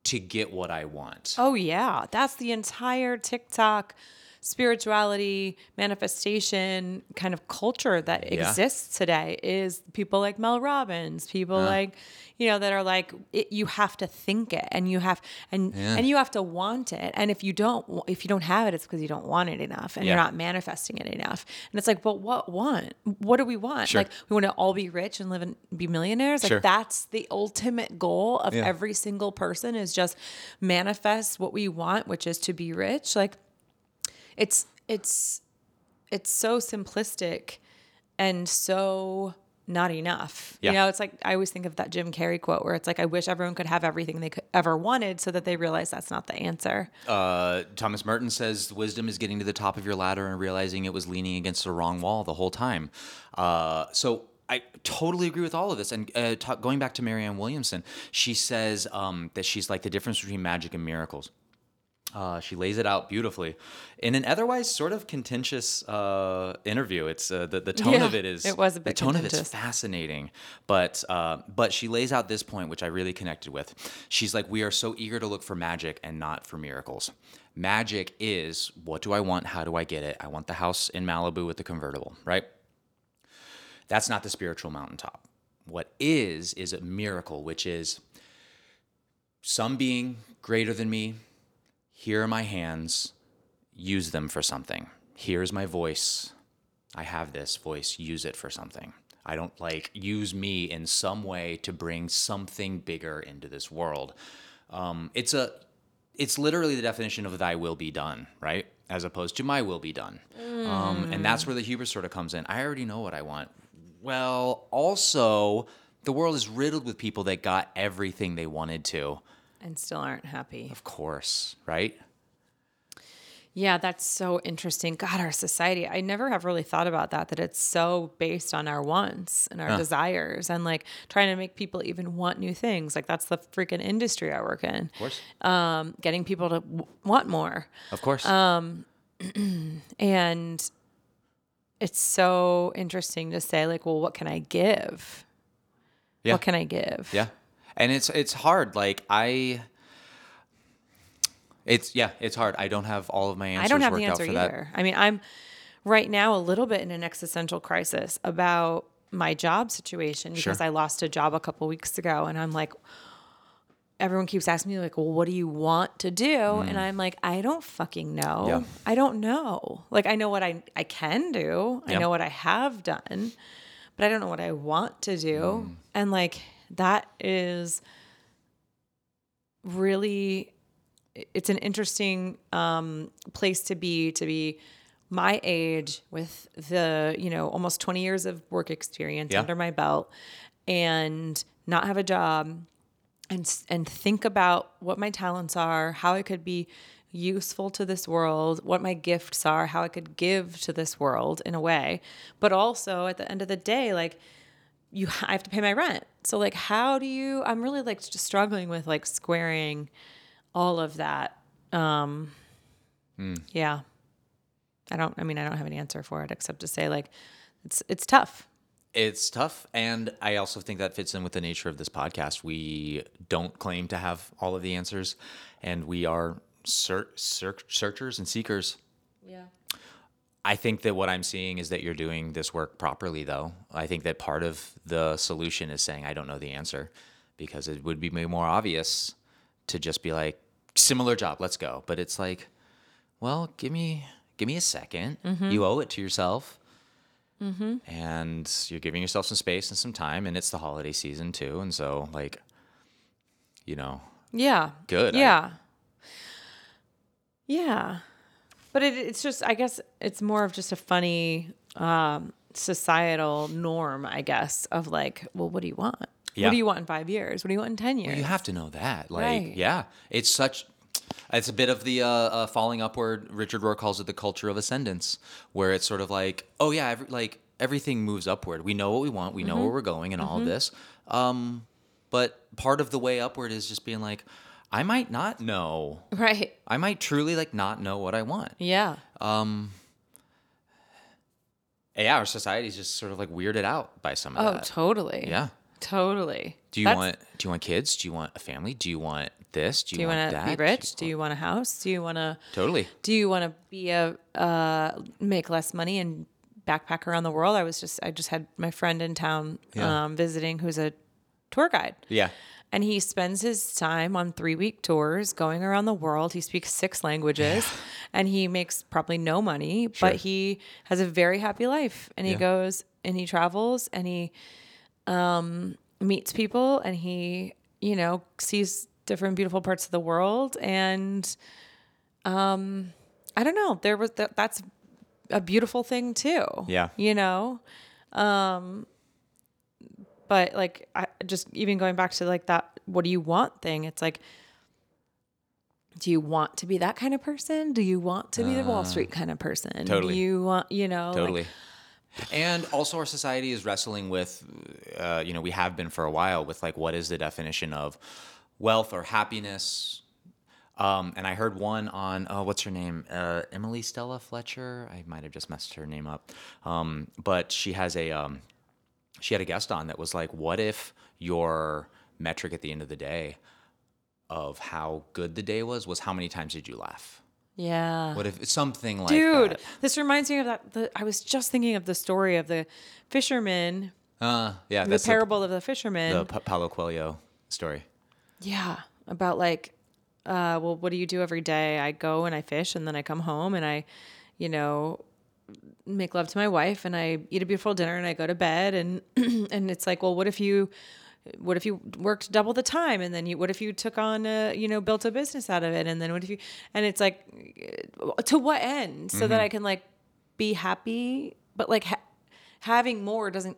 [0.05, 1.35] to get what i want.
[1.37, 3.93] Oh yeah, that's the entire TikTok
[4.41, 8.39] spirituality manifestation kind of culture that Yeah.
[8.49, 11.69] exists today is people like Mel Robbins, people uh-huh.
[11.69, 11.95] like
[12.37, 15.19] you know that are like it, you have to think it and you have
[15.51, 15.95] and Yeah.
[15.97, 18.73] and you have to want it and if you don't if you don't have it
[18.75, 21.87] it's because you don't want it enough and you're not manifesting it enough and it's
[21.87, 24.01] like but what want what do we want Sure.
[24.01, 26.59] like we want to all be rich and live and be millionaires like Sure.
[26.59, 28.65] that's the ultimate goal of Yeah.
[28.65, 30.15] every single person is just
[30.61, 33.33] manifest what we want which is to be rich like
[34.37, 35.41] it's it's
[36.11, 37.57] it's so simplistic
[38.17, 39.33] and so
[39.69, 40.57] not enough.
[40.61, 40.71] Yeah.
[40.71, 43.01] You know, it's like I always think of that Jim Carrey quote where it's like
[43.01, 46.09] I wish everyone could have everything they could ever wanted so that they realize that's
[46.09, 46.89] not the answer.
[47.07, 50.85] uh, Thomas Merton says wisdom is getting to the top of your ladder and realizing
[50.85, 52.89] it was leaning against the wrong wall the whole time.
[53.37, 55.91] Uh, so I totally agree with all of this.
[55.91, 59.89] And uh, ta- going back to Marianne Williamson, she says um, that she's like the
[59.89, 61.31] difference between magic and miracles.
[62.15, 63.55] Uh, she lays it out beautifully
[63.99, 67.05] in an otherwise sort of contentious uh, interview.
[67.07, 69.09] It's uh, the the tone Yeah, of it is it was a the bit tone
[69.15, 69.49] of it's contentious.
[69.51, 70.31] fascinating,
[70.67, 73.75] but uh, but she lays out this point which I really connected with.
[74.09, 77.11] She's like, we are so eager to look for magic and not for miracles.
[77.55, 79.45] Magic is what do I want?
[79.47, 80.15] How do I get it?
[80.21, 82.45] I want the house in Malibu with the convertible, right?
[83.89, 85.27] That's not the spiritual mountaintop.
[85.65, 87.99] What is is a miracle, which is
[89.41, 91.15] some being greater than me.
[92.07, 93.11] Here are my hands.
[93.75, 94.87] Use them for something.
[95.13, 96.31] Here's my voice.
[96.95, 97.99] I have this voice.
[97.99, 98.93] Use it for something.
[99.25, 104.13] I don't like use me in some way to bring something bigger into this world.
[104.69, 105.51] Um, it's a,
[106.15, 108.67] it's literally the definition of "Thy will be done," right?
[108.89, 110.21] As opposed to "My will be done,"
[110.65, 112.45] um, and that's where the hubris sort of comes in.
[112.47, 113.49] I already know what I want.
[114.01, 115.67] Well, also,
[116.05, 119.19] the world is riddled with people that got everything they wanted to.
[119.61, 120.69] And still aren't happy.
[120.71, 121.95] Of course, right?
[123.53, 124.93] Yeah, that's so interesting.
[124.93, 128.67] God, our society, I never have really thought about that, that it's so based on
[128.67, 132.95] our wants and our desires and like trying to make people even want new things.
[132.95, 134.91] Like that's the freaking industry I work in.
[134.93, 135.21] Of course.
[135.41, 137.65] Um, getting people to w- want more.
[137.91, 138.27] Of course.
[139.99, 140.71] And
[141.79, 145.25] it's so interesting to say, like, well, what can I give?
[146.23, 146.33] Yeah.
[146.33, 147.09] What can I give?
[147.11, 147.27] Yeah.
[147.77, 148.75] And it's it's hard.
[148.75, 149.61] Like I
[151.65, 152.55] it's yeah, it's hard.
[152.57, 154.33] I don't have all of my answers I don't have worked the answer out for
[154.33, 154.45] that.
[154.45, 154.67] either.
[154.73, 155.21] I mean, I'm
[155.83, 160.65] right now a little bit in an existential crisis about my job situation because Sure.
[160.65, 162.73] I lost a job a couple weeks ago and I'm like
[163.99, 167.17] everyone keeps asking me like, "Well, what do you want to do?" And I'm like,
[167.23, 168.45] "I don't fucking know.
[168.45, 168.47] Mm.
[168.47, 168.61] Yeah.
[168.85, 169.85] I don't know.
[169.89, 171.81] Like I know what I I can do.
[171.87, 173.31] I know what I have done,
[173.95, 175.75] but I don't know what I want to do." Mm.
[175.95, 177.81] And like that is
[179.63, 180.53] really
[181.33, 184.59] it's an interesting um, place to be to be
[185.09, 189.39] my age with the you know almost 20 years of work experience Yeah.
[189.39, 190.11] under my belt
[190.67, 192.61] and not have a job
[193.29, 196.67] and and think about what my talents are how i could be
[197.11, 201.41] useful to this world what my gifts are how i could give to this world
[201.45, 202.01] in a way
[202.41, 204.19] but also at the end of the day like
[204.89, 206.05] you I have to pay my rent.
[206.27, 209.89] So like how do you I'm really like just struggling with like squaring
[210.53, 211.37] all of that.
[211.71, 212.31] Um
[213.53, 213.79] yeah.
[214.91, 217.09] I don't I mean I don't have an answer for it except to say like
[217.63, 218.47] it's it's tough.
[218.93, 222.43] It's tough, and I also think that fits in with the nature of this podcast.
[222.43, 225.15] We don't claim to have all of the answers,
[225.61, 228.77] and we are ser- ser- searchers and seekers.
[229.21, 229.43] Yeah.
[230.47, 233.51] I think that what I'm seeing is that you're doing this work properly, though.
[233.73, 236.89] I think that part of the solution is saying, I don't know the answer,
[237.35, 239.13] because it would be more obvious
[239.67, 240.41] to just be like,
[240.73, 241.83] similar job, let's go.
[241.85, 242.47] But it's like,
[243.19, 244.05] well, give me,
[244.37, 245.51] give me a 2nd mm-hmm.
[245.51, 246.57] You owe it to yourself.
[247.43, 247.79] Mm-hmm.
[247.85, 251.59] And you're giving yourself some space and some time, and it's the holiday season too.
[251.59, 252.41] And so, like,
[253.65, 253.99] you know,
[254.31, 254.69] Yeah.
[254.87, 255.13] Good.
[255.13, 255.51] I- Yeah.
[258.73, 264.05] But it, it's just, I guess it's more of just a funny um, societal norm,
[264.05, 265.95] I guess, of like, well, what do you want?
[266.35, 266.47] Yeah.
[266.47, 267.43] What do you want in five years?
[267.43, 268.17] What do you want in 10 years?
[268.17, 269.09] You have to know that.
[269.09, 269.55] Like, Right.
[269.57, 270.65] yeah, it's such.
[271.33, 273.27] It's a bit of the uh, uh, falling upward.
[273.31, 275.17] Richard Rohr calls it the culture of ascendance,
[275.53, 278.63] where it's sort of like, oh yeah, every, like everything moves upward.
[278.63, 279.33] We know what we want.
[279.33, 279.63] We know Mm-hmm.
[279.63, 280.69] where we're going, and all of this.
[281.07, 281.65] Um,
[282.11, 284.23] but part of the way upward is just being like,
[284.71, 286.01] I might not know.
[286.11, 286.53] Right.
[286.67, 288.51] I might truly like not know what I want.
[288.59, 288.97] Yeah.
[289.21, 289.71] Um
[291.95, 294.61] yeah, our society's just sort of like weirded out by some of Oh, that.
[294.71, 295.25] Oh, totally.
[295.27, 295.47] Yeah.
[295.79, 296.55] Totally.
[296.71, 297.95] Do you That's- want do you want kids?
[297.97, 298.73] Do you want a family?
[298.73, 299.83] Do you want this?
[299.83, 300.45] Do you, Do you want, want to that?
[300.45, 300.91] be Do rich?
[300.91, 301.79] you Do you want a house?
[301.79, 302.37] Do you want to?
[302.53, 302.87] Totally.
[303.03, 306.25] Do you want to be a uh, make less money and
[306.67, 307.55] backpack around the world?
[307.55, 310.05] I was just I just had my friend in town Yeah.
[310.05, 310.93] um, visiting who's a
[311.51, 311.95] tour guide.
[312.09, 312.29] Yeah.
[312.71, 316.33] And he spends his time on three week tours going around the world.
[316.33, 317.71] He speaks six languages
[318.11, 320.09] and he makes probably no money, Sure.
[320.09, 322.09] but he has a very happy life.
[322.17, 322.39] And he Yeah.
[322.39, 324.31] goes and he travels and he
[325.07, 330.57] um, meets people and he, you know, sees different beautiful parts of the world.
[330.59, 331.23] And
[332.25, 332.91] um,
[333.37, 334.61] I don't know, there was that, that's
[335.29, 336.43] a beautiful thing too.
[336.67, 336.89] Yeah.
[336.97, 337.61] You know?
[338.11, 338.85] Um,
[340.27, 343.83] but like I just even going back to like that what do you want thing
[343.85, 344.19] it's like
[345.99, 348.63] do you want to be that kind of person do you want to be the
[348.63, 350.13] wall street kind of person totally.
[350.13, 351.45] do you want you know like- Totally.
[352.31, 354.43] and also, our society is wrestling with,
[354.97, 357.73] uh, you know, we have been for a while with like, what is the definition
[357.73, 357.95] of
[358.57, 360.01] wealth or happiness?
[360.77, 363.05] Um, and I heard one on, oh, what's her name?
[363.11, 364.89] Uh, Emily Stella Fletcher.
[364.91, 366.31] I might have just messed her name up.
[366.65, 368.41] Um, but she has a, um,
[369.19, 372.81] she had a guest on that was like, what if your metric at the end
[372.81, 373.37] of the day
[374.29, 377.21] of how good the day was was how many times did you laugh?
[377.55, 379.61] yeah What if it's something like dude that?
[379.81, 382.67] this reminds me of that the, i was just thinking of the story of the
[383.09, 387.17] fisherman Uh, yeah, the that's the- parable of the fisherman the Pa- Paulo Coelho
[387.49, 387.83] story.
[388.41, 388.77] Yeah,
[389.07, 389.73] about like,
[390.27, 391.79] uh, well, what do you do every day?
[391.79, 393.85] I go and I fish, and then I come home and I,
[394.37, 395.03] you know,
[395.85, 398.35] make love to my wife, and I eat a beautiful dinner, and I go to
[398.35, 399.01] bed, and
[399.51, 400.69] and it's like, well, what if you,
[401.39, 404.25] what if you worked double the time, and then you, what if you took on,
[404.25, 406.37] a, you know, built a business out of it, and then what if you,
[406.73, 407.17] and it's like,
[408.25, 409.11] to what end?
[409.11, 409.29] So Mm-hmm.
[409.29, 409.83] that I can like
[410.37, 411.99] be happy, but like ha-
[412.61, 413.57] having more doesn't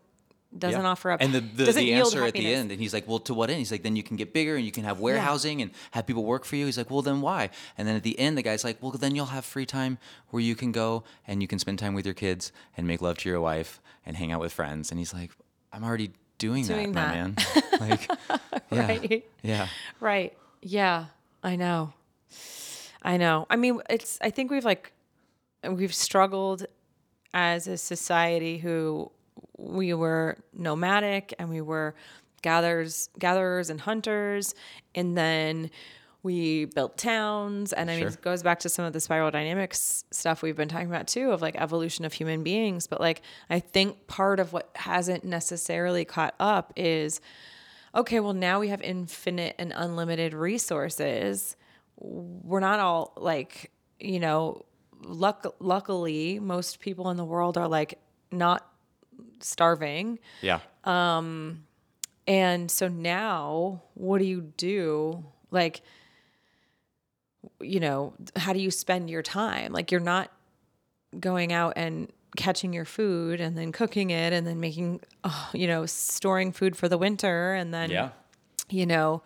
[0.58, 0.88] doesn't Yeah.
[0.88, 3.36] offer up And the, the, the answer at the end, and he's like, well, to
[3.36, 3.60] what end?
[3.60, 6.24] He's like, then you can get bigger and you can have warehousing and have people
[6.24, 6.66] work for you.
[6.66, 7.52] He's like, well, then why?
[7.78, 10.00] And then at the end, the guy's like, well, then you'll have free time
[10.32, 13.20] where you can go and you can spend time with your kids and make love
[13.20, 14.90] to your wife and hang out with friends.
[14.90, 15.30] And he's like,
[15.72, 17.80] I'm already doing, Doing that, that.
[17.80, 18.00] my man.
[18.00, 18.10] like,
[18.72, 19.26] yeah, Right.
[19.44, 19.68] yeah,
[20.00, 20.38] Right.
[20.62, 21.06] Yeah,
[21.44, 21.94] I know.
[23.04, 23.46] I know.
[23.50, 24.92] I mean, it's I think we've like
[25.70, 26.66] we've struggled
[27.34, 29.12] as a society who
[29.58, 31.94] we were nomadic and we were
[32.42, 34.56] gatherers gatherers and hunters
[34.96, 35.70] and then
[36.22, 40.04] we built towns and I mean it goes back to some of the spiral dynamics
[40.12, 43.60] stuff we've been talking about too of like evolution of human beings but like I
[43.60, 47.22] think part of what hasn't necessarily caught up is
[47.96, 51.56] okay, well, now we have infinite and unlimited resources.
[51.98, 54.66] We're not all like, you know,
[55.02, 58.00] luck- luckily, most people in the world are like
[58.32, 58.68] not
[59.40, 60.20] starving.
[60.42, 60.60] yeah.
[60.84, 61.64] Um
[62.28, 65.26] and so now, what do you do?
[65.50, 65.82] Like,
[67.62, 69.72] you know, how do you spend your time?
[69.74, 70.32] Like, you're not
[71.20, 75.68] going out and catching your food and then cooking it and then making, oh, you
[75.68, 78.10] know, storing food for the winter and then Yeah.
[78.70, 79.24] you know,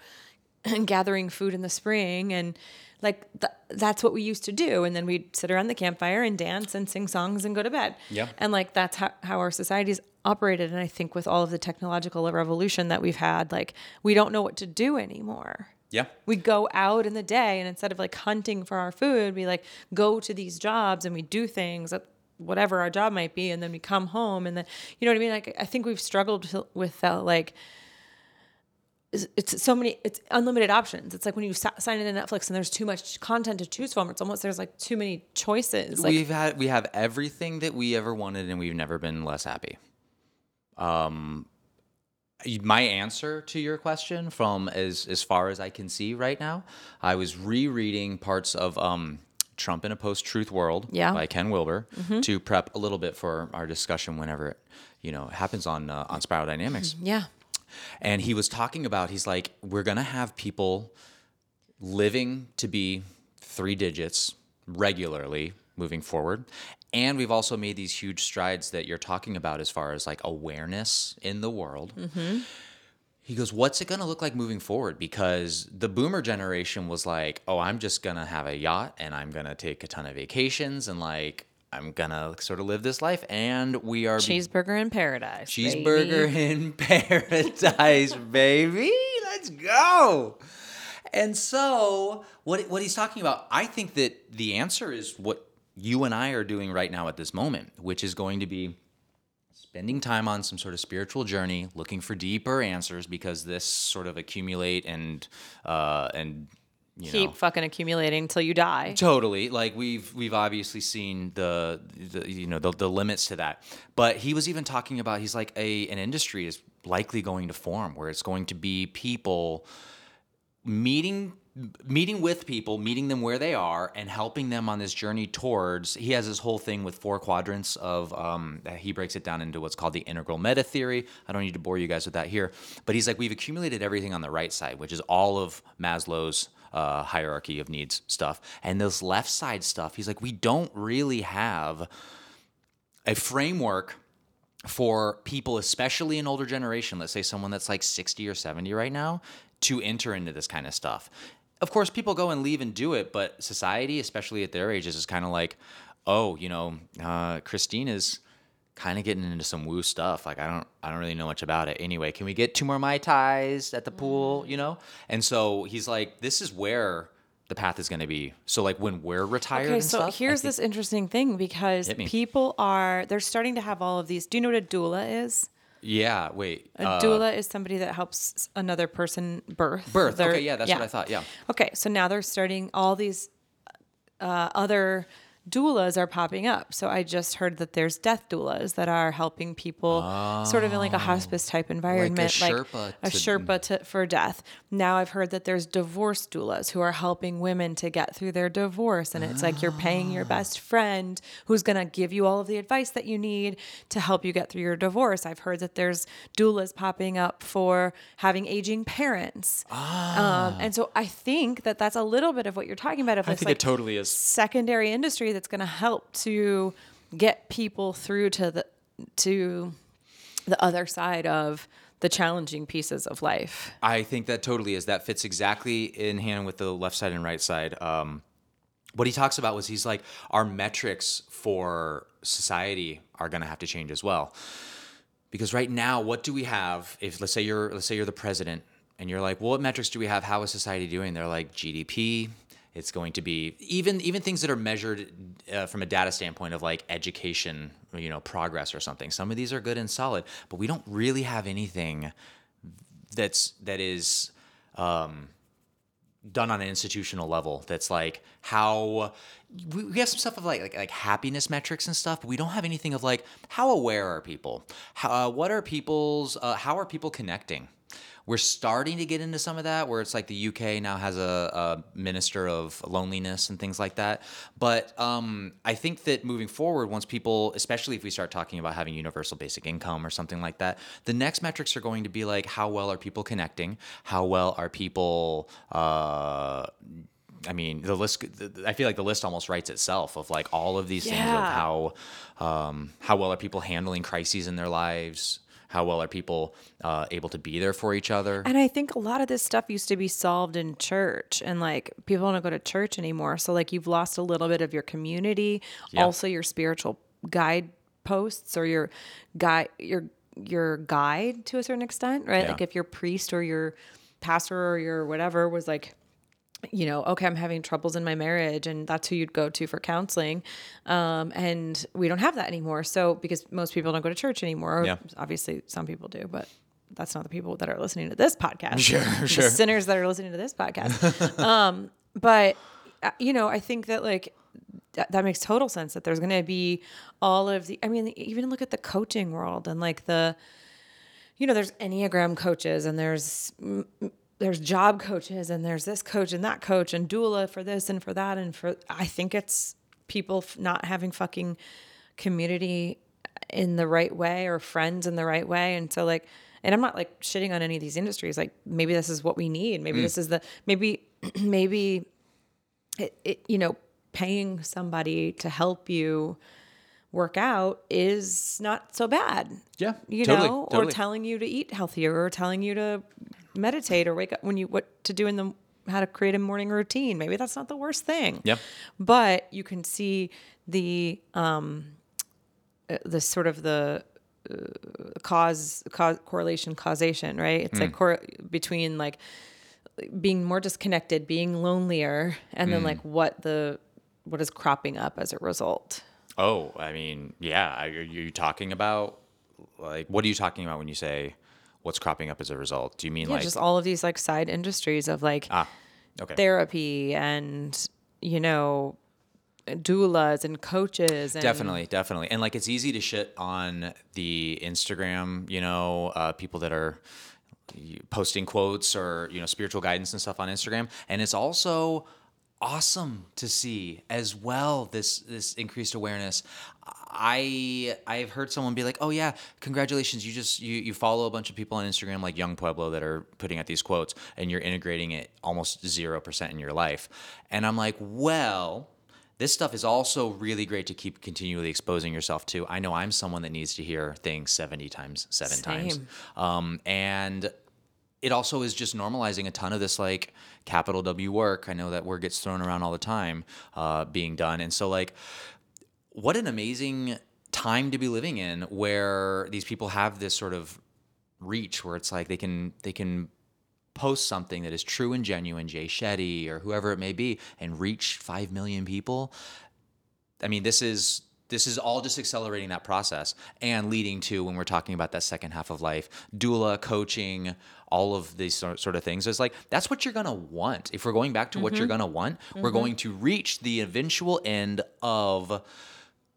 [0.86, 2.58] gathering food in the spring and
[3.02, 6.24] like th- that's what we used to do and then we'd sit around the campfire
[6.24, 8.30] and dance and sing songs and go to bed Yeah.
[8.38, 11.58] and like that's how, how our society's operated and i think with all of the
[11.58, 16.06] technological revolution that we've had like we don't know what to do anymore Yeah.
[16.26, 19.46] we go out in the day and instead of like hunting for our food we
[19.46, 22.06] like go to these jobs and we do things that
[22.38, 24.66] whatever our job might be and then we come home and then
[25.00, 25.30] you know what i mean?
[25.30, 27.54] Like i think we've struggled with- that like
[29.38, 31.14] it's- so many it's unlimited options.
[31.14, 34.10] It's like when you sign into netflix and there's too much content to choose from
[34.10, 37.96] it's almost there's like too many choices like we've had we have everything that we
[37.96, 39.78] ever wanted and we've never been less happy.
[40.78, 41.46] Um
[42.62, 46.64] my answer to your question from as as far as i can see right now
[47.02, 49.20] i was rereading parts of um
[49.58, 51.08] trump in a post-truth world Yeah.
[51.08, 51.16] Mm-hmm.
[51.16, 51.88] by ken wilber
[52.22, 54.60] to prep a little bit for our discussion whenever it
[55.02, 57.24] you know happens on uh, on spiral dynamics yeah
[58.02, 60.92] and he was talking about he's like we're going to have people
[61.80, 63.04] living to be
[63.40, 64.36] three digits
[64.68, 66.46] regularly moving forward
[66.94, 70.22] and we've also made these huge strides that you're talking about as far as like
[70.24, 72.40] awareness in the world mm-hmm.
[73.22, 77.06] he goes what's it going to look like moving forward because the boomer generation was
[77.06, 79.88] like oh i'm just going to have a yacht and i'm going to take a
[79.88, 84.18] ton of vacations and like I'm gonna sort of live this life, and we are
[84.18, 85.50] Cheeseburger in paradise.
[85.50, 86.52] cheeseburger baby.
[86.52, 88.92] in paradise, baby.
[89.24, 90.38] Let's go.
[91.14, 96.04] And so, what what he's talking about, I think that the answer is what you
[96.04, 98.78] and I are doing right now at this moment, which is going to be
[99.52, 104.08] spending time on some sort of spiritual journey, looking for deeper answers, because this sort
[104.08, 105.28] of accumulate and
[105.66, 106.48] uh, and
[106.96, 108.94] you Keep know fucking accumulating until you die.
[108.96, 109.50] Totally.
[109.50, 113.64] Like we've we've obviously seen the, the you know the, the limits to that.
[113.96, 117.54] But he was even talking about he's like a an industry is likely going to
[117.54, 119.66] form where it's going to be people
[120.64, 121.34] meeting
[121.84, 125.94] meeting with people, meeting them where they are, and helping them on this journey towards.
[125.94, 128.14] He has this whole thing with four quadrants of.
[128.14, 131.06] Um, he breaks it down into what's called the integral meta theory.
[131.28, 132.52] I don't need to bore you guys with that here,
[132.86, 136.50] but he's like we've accumulated everything on the right side, which is all of Maslow's
[136.74, 139.96] uh, hierarchy of needs stuff, and this left side stuff.
[139.96, 141.88] He's like we don't really have
[143.06, 143.96] a framework
[144.66, 148.92] for people, especially an older generation, let's say someone that's like 60 or 70 right
[148.92, 149.22] now,
[149.62, 151.10] to enter into this kind of stuff.
[151.64, 154.98] Of course, people go and leave and do it, but society, especially at their ages,
[154.98, 155.56] is kind of like,
[156.06, 158.20] oh, you know, uh, Christine is
[158.76, 160.26] kind of getting into some woo stuff.
[160.26, 161.78] Like I don't, I don't really know much about it.
[161.80, 164.44] Anyway, can we get two more mai tais at the pool?
[164.46, 167.10] You know, and so he's like, this is where
[167.48, 168.34] the path is going to be.
[168.46, 173.06] So like when we're retired, Okay, so stuff, here's this interesting thing because people are
[173.08, 174.26] they're starting to have all of these.
[174.26, 175.50] Do you know what a doula is?
[175.84, 176.72] Yeah, wait.
[176.78, 179.92] A uh, doula is somebody that helps another person birth.
[179.92, 180.20] birth.
[180.20, 181.10] Okay, yeah, that's what I thought.
[181.10, 181.24] Yeah.
[181.50, 183.30] Okay, so now they're starting all these
[184.20, 185.08] uh, other
[185.50, 186.74] doulas are popping up.
[186.74, 190.02] So I just heard that there's death doulas that are helping people
[190.46, 194.42] sort of in like a hospice type environment, Sherpa a to- Sherpa to, for death.
[194.72, 198.48] Now I've heard that there's divorce doulas who are helping women to get through their
[198.48, 202.40] divorce, and it's like you're paying your best friend who's going to give you all
[202.40, 203.58] of the advice that you need
[203.90, 205.26] to help you get through your divorce.
[205.26, 211.06] I've heard that there's doulas popping up for having aging parents, um, and so I
[211.06, 213.18] think that that's a little bit of what you're talking about.
[213.18, 214.10] Of I this, think like, it totally is.
[214.10, 216.74] secondary industry that's going to help to
[217.16, 218.66] get people through to the
[219.18, 219.74] to
[220.46, 221.68] the other side of
[222.00, 223.72] the challenging pieces of life.
[223.82, 224.86] I think that totally is.
[224.86, 227.82] That fits exactly in hand with the left side and right side.
[227.82, 228.22] Um,
[228.94, 233.60] what he talks about was he's like our metrics for society are going to have
[233.60, 234.34] to change as well.
[235.32, 236.96] Because right now, what do we have?
[237.00, 238.64] If let's say you're let's say you're the president
[239.00, 240.24] and you're like, well, what metrics do we have?
[240.24, 241.14] How is society doing?
[241.14, 242.30] They're like GDP.
[242.76, 245.12] It's going to be even even things that are measured
[245.52, 249.12] uh, from a data standpoint of like education, you know, progress or something.
[249.12, 252.12] Some of these are good and solid, but we don't really have anything
[253.16, 254.32] that's that is
[254.76, 255.30] um,
[256.32, 257.64] done on an institutional level.
[257.68, 259.14] That's like how
[259.74, 262.50] we, have some stuff of like, like like happiness metrics and stuff, but we don't
[262.50, 264.66] have anything of like how aware are people?
[264.96, 266.38] How, uh, what are people's?
[266.42, 267.68] Uh, how are people connecting?
[268.26, 271.18] We're starting to get into some of that, where it's like the UK now has
[271.18, 274.22] a, a minister of loneliness and things like that.
[274.58, 278.76] But um, I think that moving forward, once people, especially if we start talking about
[278.76, 282.24] having universal basic income or something like that, the next metrics are going to be
[282.24, 283.78] like how well are people connecting?
[284.04, 285.50] How well are people?
[285.70, 286.66] Uh,
[287.46, 288.22] I mean, the list.
[288.38, 291.20] the- I feel like the list almost writes itself of like all of these things
[291.20, 291.94] of how
[292.40, 295.40] um, how well are people handling crises in their lives.
[295.74, 298.44] How well are people uh, able to be there for each other?
[298.46, 301.60] And I think a lot of this stuff used to be solved in church and
[301.60, 303.40] like people don't go to church anymore.
[303.40, 306.04] So like you've lost a little bit of your community, Yeah.
[306.06, 308.92] also your spiritual guideposts or your
[309.36, 310.04] guide your
[310.36, 312.44] your guide to a certain extent, right?
[312.44, 312.52] Yeah.
[312.52, 313.74] Like if your priest or your
[314.22, 315.96] pastor or your whatever was like
[316.72, 319.68] you know, okay, I'm having troubles in my marriage, and that's who you'd go to
[319.68, 320.44] for counseling.
[320.86, 322.84] Um, and we don't have that anymore.
[322.84, 324.98] So, because most people don't go to church anymore, Yeah.
[325.18, 326.48] obviously some people do, but
[326.96, 328.80] that's not the people that are listening to this podcast.
[328.80, 329.50] Sure, The sure.
[329.50, 331.40] sinners that are listening to this podcast.
[331.44, 332.56] um, but,
[333.02, 334.34] uh, you know, I think that like,
[334.94, 336.84] that, that makes total sense that there's going to be
[337.22, 340.36] all of the, I mean, even look at the coaching world and like the,
[341.38, 343.52] you know, there's Enneagram coaches and there's
[344.40, 348.04] there's job coaches and there's this coach and that coach and doula for this and
[348.04, 349.76] for that and for I think it's
[350.08, 351.58] people f- not having fucking
[352.18, 353.00] community
[353.50, 355.76] in the right way or friends in the right way.
[355.76, 356.28] And so like
[356.64, 358.38] and I'm not like shitting on any of these industries.
[358.38, 359.82] Like maybe this is what we need.
[359.82, 360.04] Maybe mm.
[360.04, 361.04] this is the maybe
[361.42, 362.06] maybe
[362.98, 363.76] it, it you know
[364.14, 366.38] paying somebody to help you
[367.12, 369.52] work out is not so bad.
[369.78, 373.04] Yeah, you totally, know, or telling you to eat healthier, or telling you to
[373.56, 375.54] meditate, or wake up when you what to do in the
[375.88, 377.18] how to create a morning routine.
[377.18, 378.42] Maybe that's not the worst thing.
[378.44, 378.60] Yep.
[379.00, 380.30] But you can see
[380.68, 381.86] the um,
[382.90, 384.04] uh, the sort of the
[384.50, 384.56] uh,
[385.22, 387.62] cause, cause correlation causation, right?
[387.62, 389.18] It's like cor- between like
[390.20, 393.80] being more disconnected, being lonelier, and then like what the
[394.26, 396.02] what is cropping up as a result.
[396.38, 397.84] Oh, I mean, yeah.
[397.84, 399.20] Are you talking about
[399.78, 401.36] like what are you talking about when you say
[401.84, 402.98] what's cropping up as a result?
[402.98, 405.70] Do you mean Yeah, like just all of these like side industries of like ah,
[406.22, 407.88] okay, therapy and
[408.22, 408.98] you know
[409.68, 415.50] doulas and coaches and definitely, definitely, and like it's easy to shit on the Instagram,
[415.50, 417.00] you know, uh, people that are
[418.10, 422.06] posting quotes or you know spiritual guidance and stuff on Instagram, and it's also
[422.62, 426.44] awesome to see as well this this increased awareness
[427.10, 431.30] i i've heard someone be like oh yeah congratulations you just you you follow a
[431.30, 434.50] bunch of people on instagram like Yung Pueblo that are putting out these quotes and
[434.50, 437.10] you're integrating it almost 0% in your life
[437.52, 438.90] and i'm like well
[439.38, 442.68] this stuff is also really great to keep continually exposing yourself to.
[442.68, 445.96] I know I'm someone that needs to hear things 70 times, seven times.
[445.96, 446.08] Same.
[446.38, 447.52] Um, and
[448.22, 450.34] it also is just normalizing a ton of this like
[450.66, 451.66] capital W work.
[451.68, 453.44] I know that word gets thrown around all the time
[453.76, 454.62] uh, being done.
[454.62, 455.14] And so, like,
[456.10, 457.18] what an amazing
[457.52, 460.80] time to be living in where these people have this sort of
[461.40, 463.30] reach where it's like they can they can
[463.94, 467.80] post something that is true and genuine, Jay Shetty or whoever it may be, and
[467.80, 469.32] reach five million people.
[470.42, 474.56] I mean, this is this is all just accelerating that process and leading to when
[474.56, 477.56] we're talking about that second half of life, doula coaching,
[477.88, 479.28] all of these sort of things.
[479.28, 480.90] It's like that's what you're gonna want.
[480.94, 482.00] If we're going back to what you're mm-hmm.
[482.00, 482.78] gonna want, we're mm-hmm.
[482.78, 485.62] going to reach the eventual end of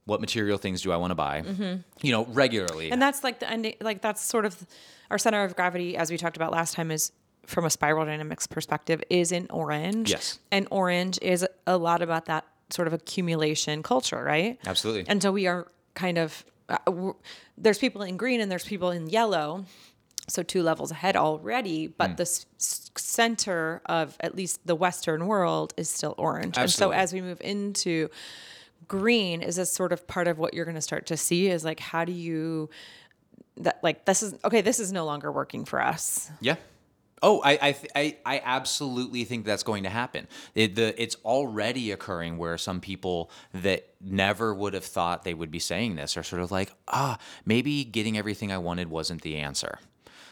[0.05, 1.81] what material things do I want to buy, mm-hmm.
[2.01, 2.91] you know, regularly.
[2.91, 4.67] and that's like the ending like that's sort of
[5.11, 7.13] our center of gravity as we talked about last time is
[7.47, 10.39] from a spiral dynamics perspective is in orange Yes.
[10.51, 15.05] and orange is a lot about that sort of accumulation culture right Absolutely.
[15.09, 17.13] and so we are kind of uh,
[17.57, 19.65] there's people in green and there's people in yellow
[20.29, 22.17] so two levels ahead already but Hmm.
[22.17, 22.47] the s-
[22.97, 26.65] center of at least the western world is still orange Absolutely.
[26.65, 28.09] and so as we move into
[28.89, 31.65] green is a sort of part of what you're going to start to see is
[31.65, 32.69] like how do you
[33.59, 36.57] that like this is okay this is no longer working for us Yeah.
[37.23, 40.29] Oh, I I, th- I I absolutely think that's going to happen.
[40.55, 45.51] It, the it's already occurring where some people that never would have thought they would
[45.51, 49.37] be saying this are sort of like, ah, maybe getting everything I wanted wasn't the
[49.37, 49.79] answer.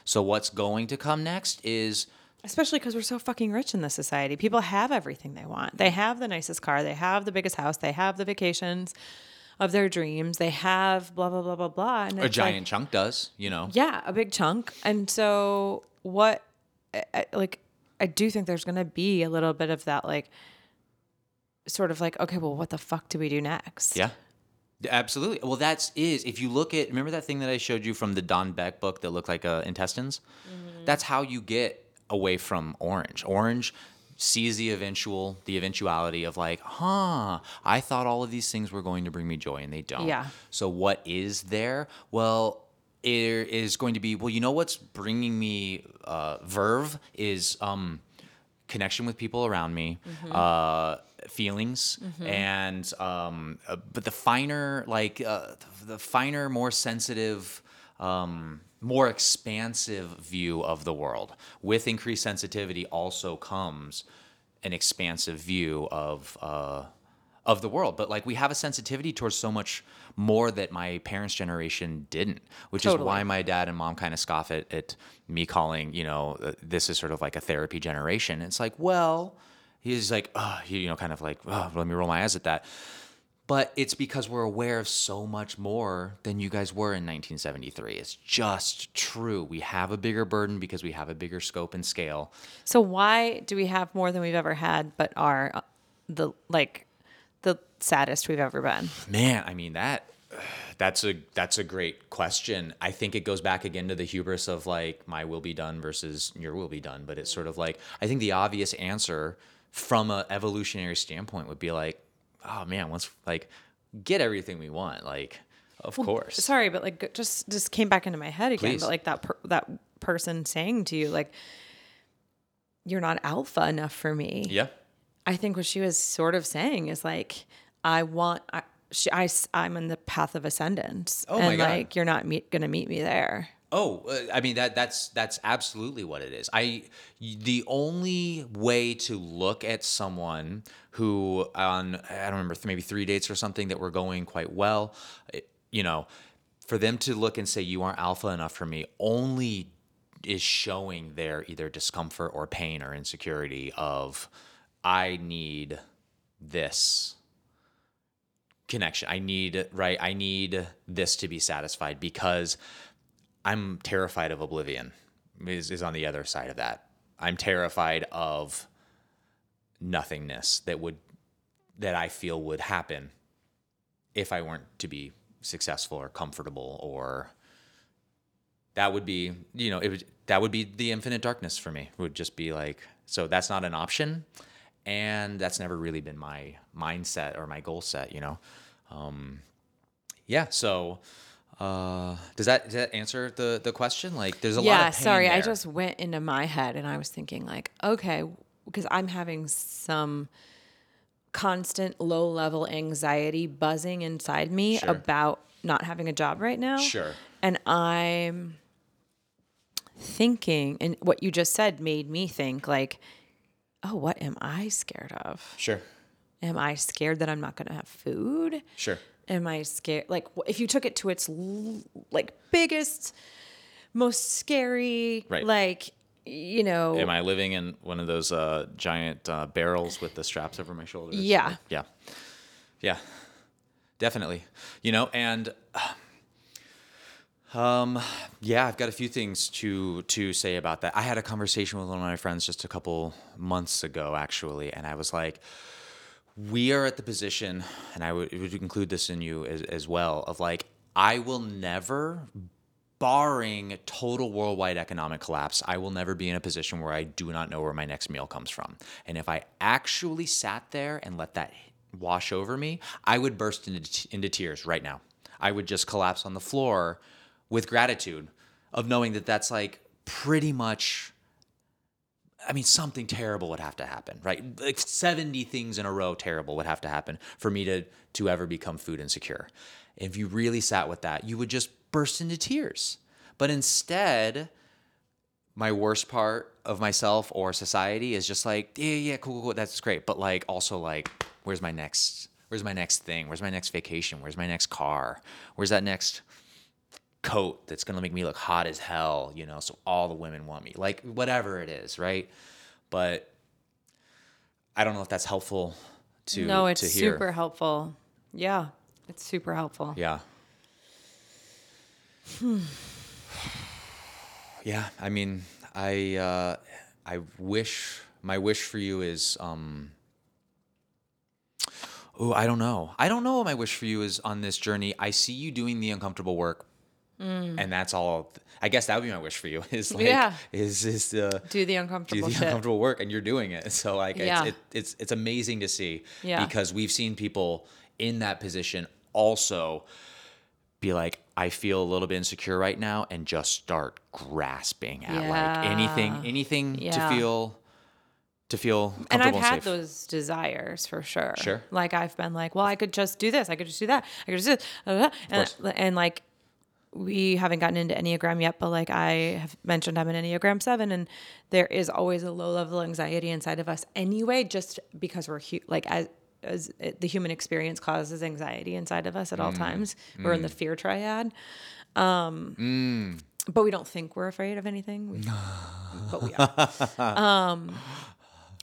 [0.04, 2.06] So what's going to come next is
[2.44, 5.88] especially because we're so fucking rich in this society people have everything they want they
[5.88, 8.92] have the nicest car they have the biggest house they have the vacations
[9.58, 12.66] of their dreams they have blah blah blah blah blah and a it's like- giant
[12.66, 13.70] chunk does, you know.
[13.72, 14.74] Yeah, a big chunk.
[14.82, 16.42] And so what
[17.14, 17.58] I- like
[18.00, 20.30] I do think there's going to be a little bit of that like
[21.66, 23.96] sort of like okay, well what the fuck do we do next?
[23.96, 24.10] Yeah.
[24.90, 25.38] Absolutely.
[25.42, 28.12] Well, that's is if you look at remember that thing that I showed you from
[28.12, 30.20] the Don Beck book that looked like uh, intestines.
[30.84, 33.24] That's how you get away from orange.
[33.26, 33.72] Orange
[34.18, 38.82] sees the eventual, the eventuality of like, huh, I thought all of these things were
[38.82, 40.06] going to bring me joy, and they don't.
[40.06, 40.26] Yeah.
[40.50, 41.88] So what is there?
[42.10, 42.63] Well,
[43.04, 44.30] it is going to be well.
[44.30, 48.00] You know what's bringing me uh, verve is um,
[48.66, 49.98] connection with people around me,
[50.30, 50.96] uh,
[51.28, 55.48] feelings, and um, uh, but the finer, like uh,
[55.86, 57.62] the finer, more sensitive.
[58.00, 61.32] Um, more expansive view of the world.
[61.62, 64.04] With increased sensitivity, also comes
[64.62, 66.84] an expansive view of uh,
[67.46, 67.96] of the world.
[67.96, 69.84] But like we have a sensitivity towards so much
[70.16, 72.40] more that my parents' generation didn't,
[72.70, 74.96] which is why my dad and mom kind of scoff at, at
[75.28, 78.40] me calling, you know, uh, this is sort of like a therapy generation.
[78.42, 79.36] It's like, well,
[79.80, 82.44] he's like, oh, you know, kind of like, oh, let me roll my eyes at
[82.44, 82.64] that.
[83.46, 87.94] But it's because we're aware of so much more than you guys were in 1973.
[87.94, 89.44] It's just true.
[89.44, 92.32] We have a bigger burden because we have a bigger scope and scale.
[92.64, 95.60] So why do we have more than we've ever had but are uh,
[96.08, 96.86] the like
[97.44, 98.90] the saddest we've ever been?
[99.08, 100.10] Man, I mean that
[100.78, 102.74] that's a that's a great question.
[102.80, 105.80] I think it goes back again to the hubris of like my will be done
[105.80, 109.38] versus your will be done, but it's sort of like I think the obvious answer
[109.70, 112.00] from an evolutionary standpoint would be like,
[112.44, 113.48] oh man, let's like
[114.02, 115.40] get everything we want, like
[115.80, 116.36] of course.
[116.36, 118.70] Sorry, but like just just came back into my head again.
[118.72, 118.82] Please.
[118.82, 119.70] But like that per, that
[120.00, 121.32] person saying to you like
[122.84, 124.46] you're not alpha enough for me.
[124.48, 124.66] Yeah.
[125.26, 127.46] I think what she was sort of saying is like,
[127.82, 131.24] I want, I, she, I, I'm in the path of ascendance.
[131.28, 131.68] Oh and God.
[131.70, 133.48] like, you're not meet, gonna meet me there.
[133.72, 136.48] Oh, uh, I mean that that's that's absolutely what it is.
[136.52, 136.84] I
[137.20, 140.62] the only way to look at someone
[140.92, 144.94] who on I don't remember maybe three dates or something that were going quite well,
[145.32, 146.06] it- you know,
[146.68, 149.72] for them to look and say you aren't alpha enough for me only
[150.24, 154.28] is showing their either discomfort or pain or insecurity of
[154.84, 155.78] I need
[156.40, 157.14] this
[158.68, 159.08] connection.
[159.10, 159.98] I need right.
[160.00, 162.58] I need this to be satisfied because
[163.44, 164.92] I'm terrified of oblivion.
[165.46, 166.86] Is is on the other side of that.
[167.18, 168.66] I'm terrified of
[169.80, 170.96] nothingness that would
[171.78, 173.10] that I feel would happen
[174.14, 177.30] if I weren't to be successful or comfortable or
[178.74, 181.90] that would be you know it would that would be the infinite darkness for me
[181.92, 184.24] it would just be like so that's not an option
[184.86, 188.38] and that's never really been my mindset or my goal set you know
[188.90, 189.40] um
[190.26, 190.98] yeah so
[191.60, 194.94] uh does that does that answer the the question like there's a lot yeah, of
[194.94, 195.28] pain sorry.
[195.28, 198.24] I just went into my head and I was thinking like, okay,
[198.66, 200.28] because I'm having some
[201.32, 204.90] constant low level anxiety buzzing inside me Sure.
[204.90, 206.78] about not having a job right now.
[206.78, 207.12] Sure.
[207.42, 208.56] And I'm
[209.96, 212.98] thinking and what you just said made me think like,
[213.84, 215.54] oh, what am I scared of?
[215.56, 215.80] sure
[216.42, 218.62] Am I scared that I'm not going to have food?
[218.76, 220.04] sure am I scared?
[220.08, 221.30] Like, if you took it to its
[222.10, 223.14] like biggest,
[223.94, 225.44] most scary, Right.
[225.44, 225.90] like,
[226.26, 230.24] you know, am i living in one of those uh giant uh, barrels with the
[230.24, 231.56] straps over my shoulders Yeah.
[231.68, 231.82] yeah
[232.80, 232.96] yeah
[233.98, 234.42] definitely
[234.82, 235.52] you know and
[237.54, 237.98] um
[238.40, 241.78] yeah i've got a few things to to say about that i had a conversation
[241.78, 245.40] with one of my friends just a couple months ago actually and i was like
[246.36, 247.62] we are at the position
[247.94, 251.40] and i would, would include this in you as, as well of like i will
[251.40, 252.28] never
[253.04, 257.32] barring total worldwide economic collapse, I will never be in a position where I do
[257.32, 258.76] not know where my next meal comes from.
[259.04, 261.52] And if I actually sat there and let that
[261.98, 265.02] wash over me, I would burst into, into tears right now.
[265.38, 266.98] I would just collapse on the floor
[267.54, 268.26] with gratitude
[268.72, 271.12] of knowing that that's like pretty much.
[272.46, 274.42] I mean, something terrible would have to happen, right?
[274.60, 277.84] Like 70 things in a row terrible would have to happen for me to
[278.14, 279.46] to ever become food insecure.
[279.96, 282.98] If you really sat with that, you would just burst into tears.
[283.38, 284.48] But instead,
[285.54, 289.54] my worst part of myself or society is just like, yeah, yeah, cool, cool, cool,
[289.54, 290.06] that's great.
[290.06, 291.08] But like, also like,
[291.44, 293.28] where's my next, where's my next thing?
[293.28, 294.20] Where's my next vacation?
[294.20, 295.20] Where's my next car?
[295.54, 296.22] Where's that next
[297.24, 299.32] coat that's gonna make me look hot as hell?
[299.34, 300.72] You know, so all the women want me.
[300.76, 302.30] Like whatever it is, right?
[302.90, 303.28] But
[304.76, 305.74] I don't know if that's helpful
[306.26, 307.96] to no, it's to super helpful.
[308.32, 308.66] Yeah,
[309.08, 309.94] it's super helpful.
[309.96, 310.20] Yeah.
[314.64, 315.42] yeah, I mean,
[315.74, 316.56] I uh,
[317.04, 319.90] I wish my wish for you is um
[322.18, 322.92] Oh, I don't know.
[322.96, 324.94] I don't know what my wish for you is on this journey.
[324.98, 326.64] I see you doing the uncomfortable work.
[327.18, 328.32] And that's all.
[328.62, 329.62] I guess that would be my wish for you.
[329.70, 330.32] Is like, Yeah.
[330.52, 332.42] is is uh, Do the uncomfortable, do the shit.
[332.48, 334.44] uncomfortable work and you're doing it so like Yeah.
[334.44, 336.44] it's, it, it's it's amazing to see Yeah.
[336.44, 337.66] because we've seen people
[337.98, 339.84] in that position also
[340.80, 345.28] be like i feel a little bit insecure right now and just start grasping at
[345.28, 346.90] like anything anything Yeah.
[346.92, 347.58] to feel
[348.50, 351.34] to feel and I've had those desires for sure.
[351.38, 351.62] Sure.
[351.70, 353.48] Like I've been like, well, I could just do this.
[353.48, 354.04] I could just do that.
[354.28, 354.56] I could just do
[354.86, 355.56] this.
[355.64, 356.20] And, and like,
[356.94, 359.10] we haven't gotten into Enneagram yet, but like I
[359.42, 361.08] have mentioned, I'm an Enneagram seven, and
[361.50, 365.60] there is always a low level anxiety inside of us anyway, just because we're hu-
[365.66, 366.08] like as
[366.42, 369.56] as it, the human experience causes anxiety inside of us at all Mm.
[369.58, 369.96] times.
[370.22, 371.32] We're in the fear triad.
[371.96, 373.20] Um, Mm.
[373.52, 375.10] But we don't think we're afraid of anything.
[375.10, 375.20] We,
[376.10, 376.68] but we are.
[376.98, 377.74] Um,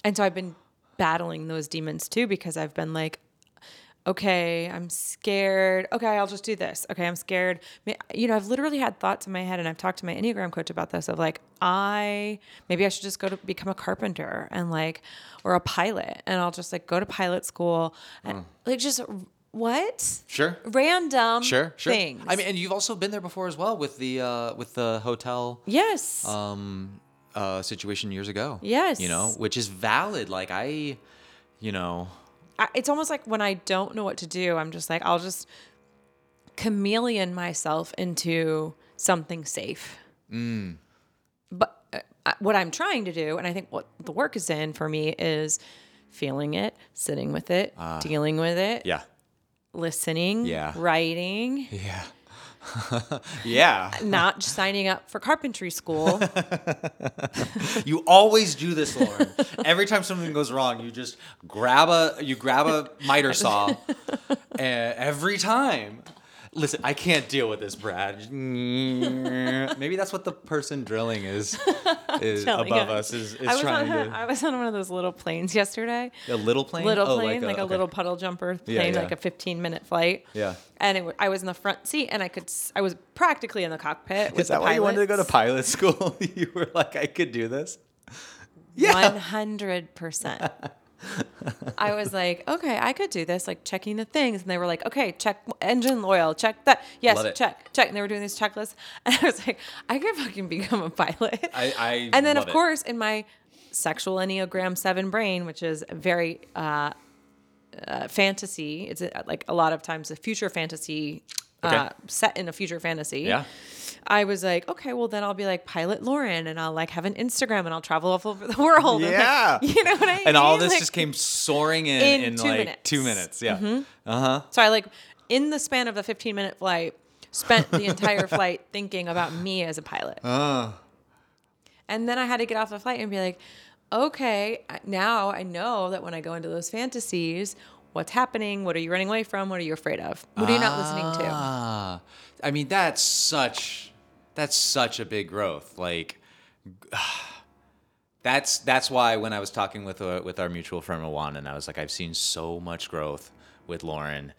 [0.03, 0.55] and so I've been
[0.97, 3.19] battling those demons too because I've been like,
[4.07, 5.87] okay, I'm scared.
[5.91, 6.85] Okay, I'll just do this.
[6.91, 7.59] Okay, I'm scared.
[8.13, 10.51] You know, I've literally had thoughts in my head, and I've talked to my Enneagram
[10.51, 12.39] coach about this of like, I
[12.69, 15.01] maybe I should just go to become a carpenter and like,
[15.43, 17.93] or a pilot, and I'll just like go to pilot school
[18.23, 19.01] and like just
[19.51, 20.21] what?
[20.27, 22.23] sure Random sure sure things.
[22.25, 25.01] i mean and you've also been there before as well with the uh with the
[25.03, 26.25] hotel yes.
[26.25, 27.01] um
[27.35, 29.01] uh situation years ago Yes.
[29.01, 30.95] you know which is valid like i
[31.59, 32.07] you know
[32.61, 35.19] I, it's almost like when I don't know what to do, I'm just like, I'll
[35.19, 35.47] just
[36.55, 39.97] chameleon myself into something safe.
[41.51, 44.73] But uh, what I'm trying to do, and I think what the work is in
[44.73, 45.59] for me, is
[46.09, 49.01] feeling it, sitting with it, dealing with it, yeah
[49.73, 50.73] listening, Yeah.
[50.75, 52.03] writing, yeah
[53.45, 53.91] Yeah.
[54.03, 56.19] not signing up for carpentry school.
[57.85, 59.29] You always do this, Lauren.
[59.65, 63.73] Every time something goes wrong, you just grab a you grab a miter saw.
[64.59, 66.03] Eh, every time.
[66.53, 68.29] Listen, I can't deal with this, Brad.
[68.31, 71.57] Maybe that's what the person drilling is
[72.21, 72.73] is above you.
[72.75, 75.13] us is, is I was trying on to I was on one of those little
[75.13, 76.11] planes yesterday.
[76.27, 76.85] a little plane.
[76.85, 77.69] Little Oh, plane, like, a, okay.
[77.69, 78.99] little puddle jumper plane, Yeah, yeah.
[78.99, 80.25] like a 15 minute flight.
[80.33, 80.55] Yeah.
[80.77, 82.51] And it, I was in the front seat, and I could.
[82.75, 84.37] I was practically in the cockpit.
[84.37, 86.17] Is that why you wanted to go to pilot school?
[86.35, 87.77] you were like, I could do this.
[88.75, 88.93] Yeah.
[89.11, 90.51] One hundred percent.
[91.77, 94.67] I was like, okay, I could do this, like checking the things, and they were
[94.67, 98.37] like, okay, check engine oil, check that, yes, check, check, and they were doing these
[98.37, 98.75] checklists,
[99.05, 99.57] and I was like,
[99.89, 101.49] I could fucking become a pilot.
[101.53, 102.51] I- I and then of it.
[102.51, 103.25] course in my
[103.71, 106.91] sexual enneagram seven brain, which is very uh,
[107.87, 111.23] uh, fantasy, it's uh, like a lot of times a future fantasy.
[111.63, 113.21] Uh, set in a future fantasy.
[113.21, 113.43] Yeah.
[114.07, 117.05] I was like, okay, well then I'll be like Pilot Lauren, and I'll like have
[117.05, 119.03] an Instagram, and I'll travel all over the world.
[119.03, 119.59] and, like, Yeah.
[119.61, 120.27] you know what I mean?
[120.27, 122.89] And all this Like- just came soaring in In in, two like minutes.
[122.89, 123.41] two minutes.
[123.43, 123.81] Yeah.
[124.05, 124.41] Uh huh.
[124.49, 124.85] So I like
[125.29, 126.95] in the span of a 15 minute flight,
[127.31, 130.19] spent the entire flight thinking about me as a pilot.
[130.23, 130.71] Uh.
[131.87, 133.37] And then I had to get off the flight and be like,
[133.93, 137.55] okay, now I know that when I go into those fantasies,
[137.93, 138.63] what's happening?
[138.63, 139.49] What are you running away from?
[139.49, 140.25] What are you afraid of?
[140.35, 141.31] What are you not listening to?
[141.31, 142.01] Ah,
[142.43, 143.91] I mean that's such
[144.35, 145.77] that's such a big growth.
[145.77, 146.21] Like
[148.23, 151.47] that's that's why when I was talking with uh, with our mutual friend Juan, and
[151.47, 153.31] I was like, I've seen so much growth
[153.67, 154.33] with Lauren.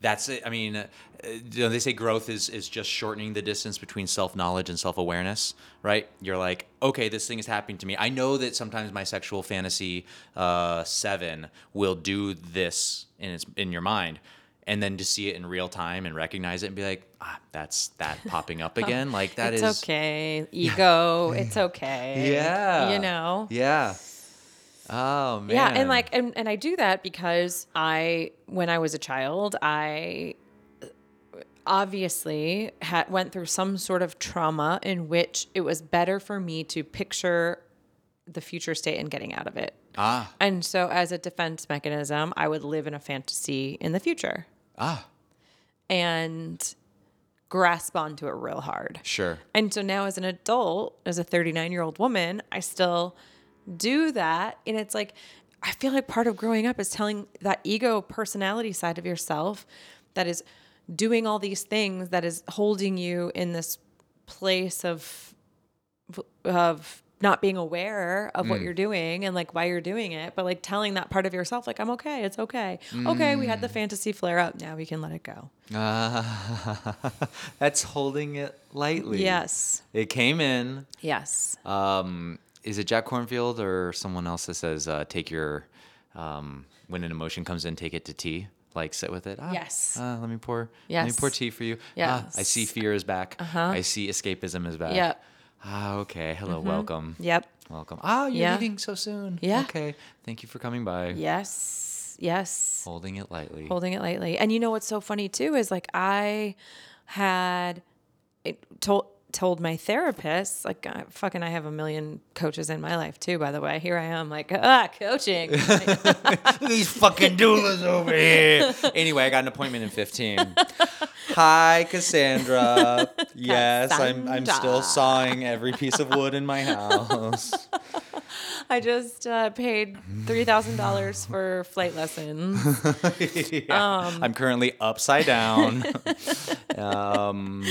[0.00, 0.42] That's it.
[0.46, 0.86] I mean, uh,
[1.24, 4.78] you know, they say growth is is just shortening the distance between self knowledge and
[4.78, 6.08] self awareness, right?
[6.20, 7.96] You're like, okay, this thing is happening to me.
[7.98, 13.72] I know that sometimes my sexual fantasy uh, seven will do this in its in
[13.72, 14.20] your mind,
[14.68, 17.40] and then to see it in real time and recognize it and be like, ah,
[17.50, 19.10] that's that popping up again.
[19.10, 20.46] Like that is it's okay.
[20.52, 21.32] Ego.
[21.32, 22.32] it's okay.
[22.32, 22.92] Yeah.
[22.92, 23.48] You know?
[23.50, 23.94] Yeah.
[24.90, 25.56] Oh man.
[25.56, 29.56] Yeah, and like and, and I do that because I when I was a child,
[29.60, 30.34] I
[31.66, 36.64] obviously had went through some sort of trauma in which it was better for me
[36.64, 37.60] to picture
[38.26, 39.74] the future state and getting out of it.
[39.96, 44.00] ah And so as a defense mechanism, I would live in a fantasy in the
[44.00, 44.46] future
[44.78, 45.06] ah
[45.90, 46.74] and
[47.48, 49.00] grasp onto it real hard.
[49.02, 49.38] sure.
[49.54, 53.16] And so now, as an adult, as a 39 year old woman, I still
[53.76, 54.58] do that.
[54.66, 55.14] And it's like,
[55.62, 59.66] I feel like part of growing up is telling that ego personality side of yourself
[60.14, 60.42] that is
[60.94, 63.78] doing all these things that is holding you in this
[64.26, 65.34] place of
[66.44, 70.44] of not being aware of what you're doing and like why you're doing it but
[70.44, 73.68] like telling that part of yourself like I'm okay it's okay okay we had the
[73.68, 76.96] fantasy flare up now we can let it go Ah,
[77.58, 79.22] that's holding it lightly.
[79.22, 80.86] yes It came in.
[81.00, 82.38] yes Um,
[82.68, 85.66] is it Jack Kornfield or someone else that says uh, take your
[86.14, 88.48] um, when an emotion comes in, take it to tea.
[88.74, 89.38] Like sit with it.
[89.40, 89.96] Ah, Yes.
[89.98, 90.70] Uh, let me pour.
[90.88, 91.04] Yes.
[91.06, 91.78] Let me pour tea for you.
[91.98, 93.36] Ah, I see fear is back.
[93.40, 93.70] Uh-huh.
[93.78, 94.94] I see escapism is back.
[94.94, 95.24] Yep.
[95.64, 96.34] Ah, okay.
[96.38, 96.60] Hello.
[96.60, 97.16] Welcome.
[97.18, 97.98] yep Welcome.
[98.02, 98.52] Ah, you're Yeah.
[98.52, 99.38] leaving so soon.
[99.42, 99.62] Yeah.
[99.62, 99.94] Okay.
[100.24, 101.08] Thank you for coming by.
[101.10, 102.16] Yes.
[102.20, 102.82] Yes.
[102.84, 103.66] Holding it lightly.
[103.66, 104.38] Holding it lightly.
[104.38, 106.54] And you know what's so funny too is like I
[107.06, 107.82] had
[108.44, 112.96] it told told my therapist like I, fucking I have a million coaches in my
[112.96, 113.78] life too by the way.
[113.78, 115.50] Here I am like ah coaching.
[116.66, 118.74] These fucking doulas over here.
[118.94, 120.54] Anyway, I got an appointment in 15.
[121.30, 123.10] Hi, Cassandra.
[123.40, 127.52] Yes, I'm I'm still sawing every piece of wood in my house.
[128.68, 132.60] I just uh, paid $3,000 for flight lessons.
[133.50, 134.00] Yeah.
[134.00, 135.84] Um, I'm currently upside down.
[136.76, 137.64] um,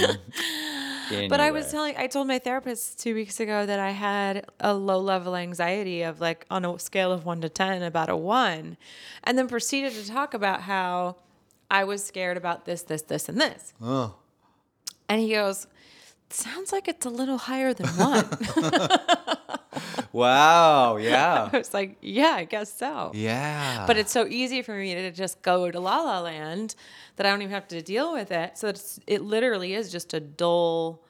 [1.29, 4.73] But I was telling, I told my therapist two weeks ago that I had a
[4.73, 8.77] low level anxiety of like on a scale of one to 10, about a one.
[9.23, 11.17] And then proceeded to talk about how
[11.69, 13.73] I was scared about this, this, this, and this.
[13.81, 14.15] Oh.
[15.09, 15.67] And he goes,
[16.29, 18.27] Sounds like it's a little higher than one.
[20.13, 20.97] Wow.
[21.01, 21.49] Yeah.
[21.53, 23.11] I was like, Yeah, I guess so.
[23.13, 23.85] Yeah.
[23.87, 26.75] But it's so easy for me to just go to La La Land
[27.15, 28.57] that I don't even have to deal with it.
[28.57, 31.01] So it's, it literally is just a dull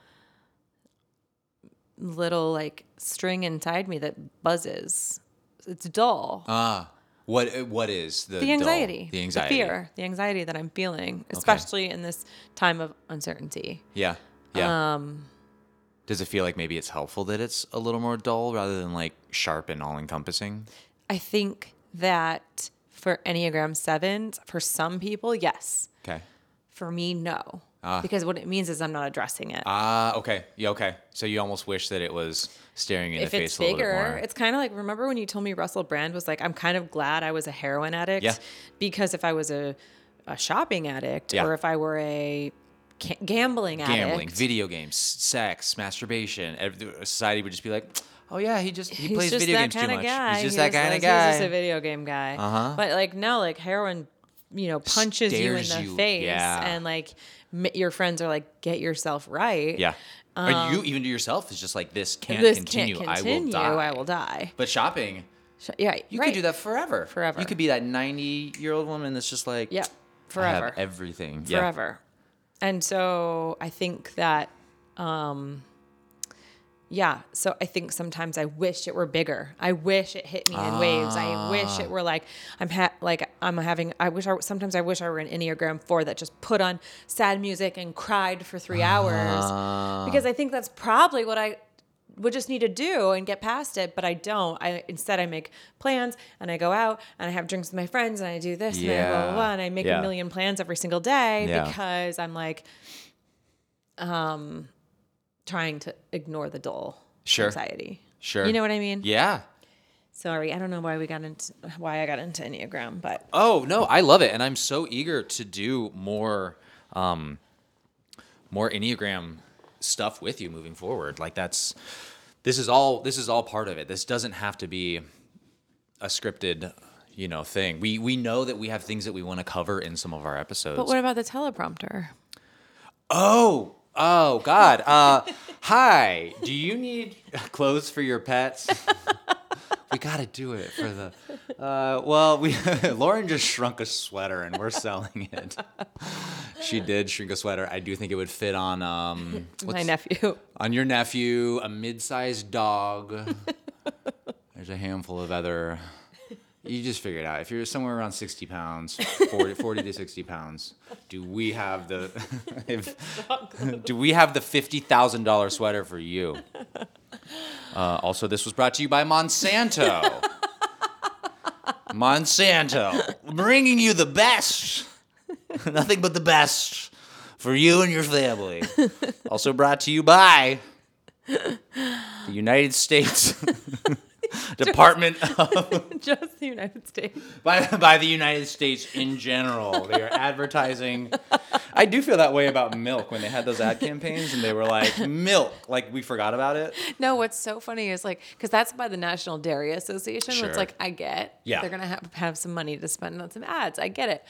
[1.98, 5.20] little like string inside me that buzzes.
[5.66, 6.46] It's dull.
[6.48, 6.90] ah,
[7.26, 11.90] what what is the the dull- anxiety, The fear, the anxiety that I'm feeling, especially
[11.90, 12.24] in this
[12.56, 13.84] time of uncertainty.
[13.94, 14.16] Yeah.
[14.56, 14.94] Yeah.
[14.96, 15.26] Um,
[16.08, 18.94] Does it feel like maybe it's helpful that it's a little more dull rather than
[18.94, 20.68] like sharp and all encompassing?
[21.10, 25.90] I think that for Enneagram sevens, for some people, yes.
[26.04, 26.22] Okay.
[26.72, 27.62] For me, no.
[27.84, 28.02] Ah.
[28.02, 29.62] because what it means is I'm not addressing it.
[29.66, 30.46] Ah, okay.
[30.56, 30.96] Yeah, okay.
[31.12, 33.78] So you almost wish that it was staring in if the it's face a little
[33.78, 34.18] bit bigger, more.
[34.18, 36.76] it's kind of like remember when you told me Russell Brand was like, I'm kind
[36.76, 38.36] of glad I was a heroin addict Yeah.
[38.80, 39.76] because if I was a,
[40.26, 41.46] a shopping addict Yeah.
[41.46, 42.52] or if I were a
[43.00, 46.58] ca- gambling, Gambling, addict, video games, sex, masturbation.
[47.04, 47.90] Society would just be like,
[48.32, 50.06] oh yeah, he just he he's plays just video that games too much.
[50.06, 50.34] guy.
[50.36, 51.28] He's just that kind of guy.
[51.28, 52.36] He's just a video game guy.
[52.38, 52.74] Uh-huh.
[52.78, 54.08] But like no, like heroin,
[54.54, 56.64] you know, punches you in Stares the you, face, yeah.
[56.66, 57.10] and like
[57.54, 59.78] m- your friends are like, get yourself right.
[59.78, 59.94] Yeah.
[60.36, 62.98] or you even to yourself is just like this can't Um, This continue.
[62.98, 63.10] can't.
[63.10, 63.74] I will die.
[63.88, 64.52] I will die.
[64.58, 65.24] But shopping,
[65.60, 66.28] Sh- Yeah, you right.
[66.28, 67.08] could do that forever.
[67.08, 67.40] Forever.
[67.40, 69.86] You could be that ninety-year-old woman that's just like, Yep.
[69.86, 70.74] I have Forever.
[70.78, 71.44] everything.
[71.48, 71.60] Yeah.
[71.60, 72.00] forever.
[72.62, 74.50] And so I think that,
[74.98, 75.64] um,
[76.90, 77.22] yeah.
[77.34, 79.56] So I think sometimes I wish it were bigger.
[79.60, 81.16] I wish it hit me in waves.
[81.18, 82.24] I wish it were like
[82.62, 83.94] I'm ha- like I'm having.
[84.00, 86.80] I wish I sometimes I wish I were an Enneagram four that just put on
[87.06, 91.58] sad music and cried for three hours because I think that's probably what I
[92.18, 94.58] would just need to do and get past it, but I don't.
[94.62, 97.86] I instead I make plans and I go out and I have drinks with my
[97.88, 100.00] friends and I do this and I blah, blah, blah and I make Yeah.
[100.00, 101.66] a million plans every single day Yeah.
[101.66, 102.64] because I'm like
[103.98, 104.68] um
[105.46, 107.48] trying to ignore the dull Sure.
[107.48, 108.02] anxiety.
[108.20, 108.46] Sure.
[108.46, 109.02] You know what I mean?
[109.04, 109.42] Yeah.
[110.12, 113.66] Sorry, I don't know why we got into why I got into Enneagram, but Oh
[113.68, 116.58] no, I love it, and I'm so eager to do more,
[116.94, 117.38] um,
[118.50, 119.38] more Enneagram
[119.80, 121.20] stuff with you moving forward.
[121.20, 121.76] Like that's,
[122.44, 123.88] this is all this is all part of it.
[123.88, 125.02] This doesn't have to be
[126.00, 126.74] a scripted,
[127.14, 127.80] you know, thing.
[127.80, 130.26] We we know that we have things that we want to cover in some of
[130.26, 130.78] our episodes.
[130.78, 132.10] but what about the teleprompter?
[133.10, 134.82] Oh, oh God.
[134.86, 135.22] Uh,
[135.62, 136.34] hi.
[136.44, 137.16] Do you need
[137.52, 138.70] clothes for your pets?
[139.92, 141.14] we got to do it for the.
[141.62, 142.56] Uh, well, we
[142.92, 145.56] Lauren just shrunk a sweater and we're selling it.
[146.62, 147.68] She did shrink a sweater.
[147.72, 150.38] I do think it would fit on um My nephew.
[150.58, 153.14] on your nephew, a mid-sized dog.
[154.56, 155.80] There's a handful of other.
[156.64, 157.40] You just figure it out.
[157.42, 158.98] If you're somewhere around 60 pounds,
[159.30, 160.74] 40, 40 to 60 pounds,
[161.08, 162.12] do we have the
[162.68, 162.94] if,
[163.86, 166.38] do we have the fifty thousand dollar sweater for you?
[167.76, 170.22] Uh, also, this was brought to you by Monsanto.
[171.94, 174.86] Monsanto, bringing you the best,
[175.72, 176.94] nothing but the best
[177.38, 178.64] for you and your family.
[179.30, 180.60] Also brought to you by
[181.28, 181.60] the
[182.30, 183.36] United States
[184.58, 187.20] Department of Just the United States.
[187.44, 189.86] by, by the United States in general.
[189.88, 191.12] They are advertising.
[191.74, 194.54] I do feel that way about milk when they had those ad campaigns and they
[194.54, 196.74] were like milk, like we forgot about it.
[197.00, 200.34] No, what's so funny is like, because that's by the National Dairy Association.
[200.34, 200.48] Sure.
[200.48, 201.62] It's like, I get, Yeah.
[201.62, 203.78] they're going to have, have some money to spend on some ads.
[203.80, 204.24] I get it.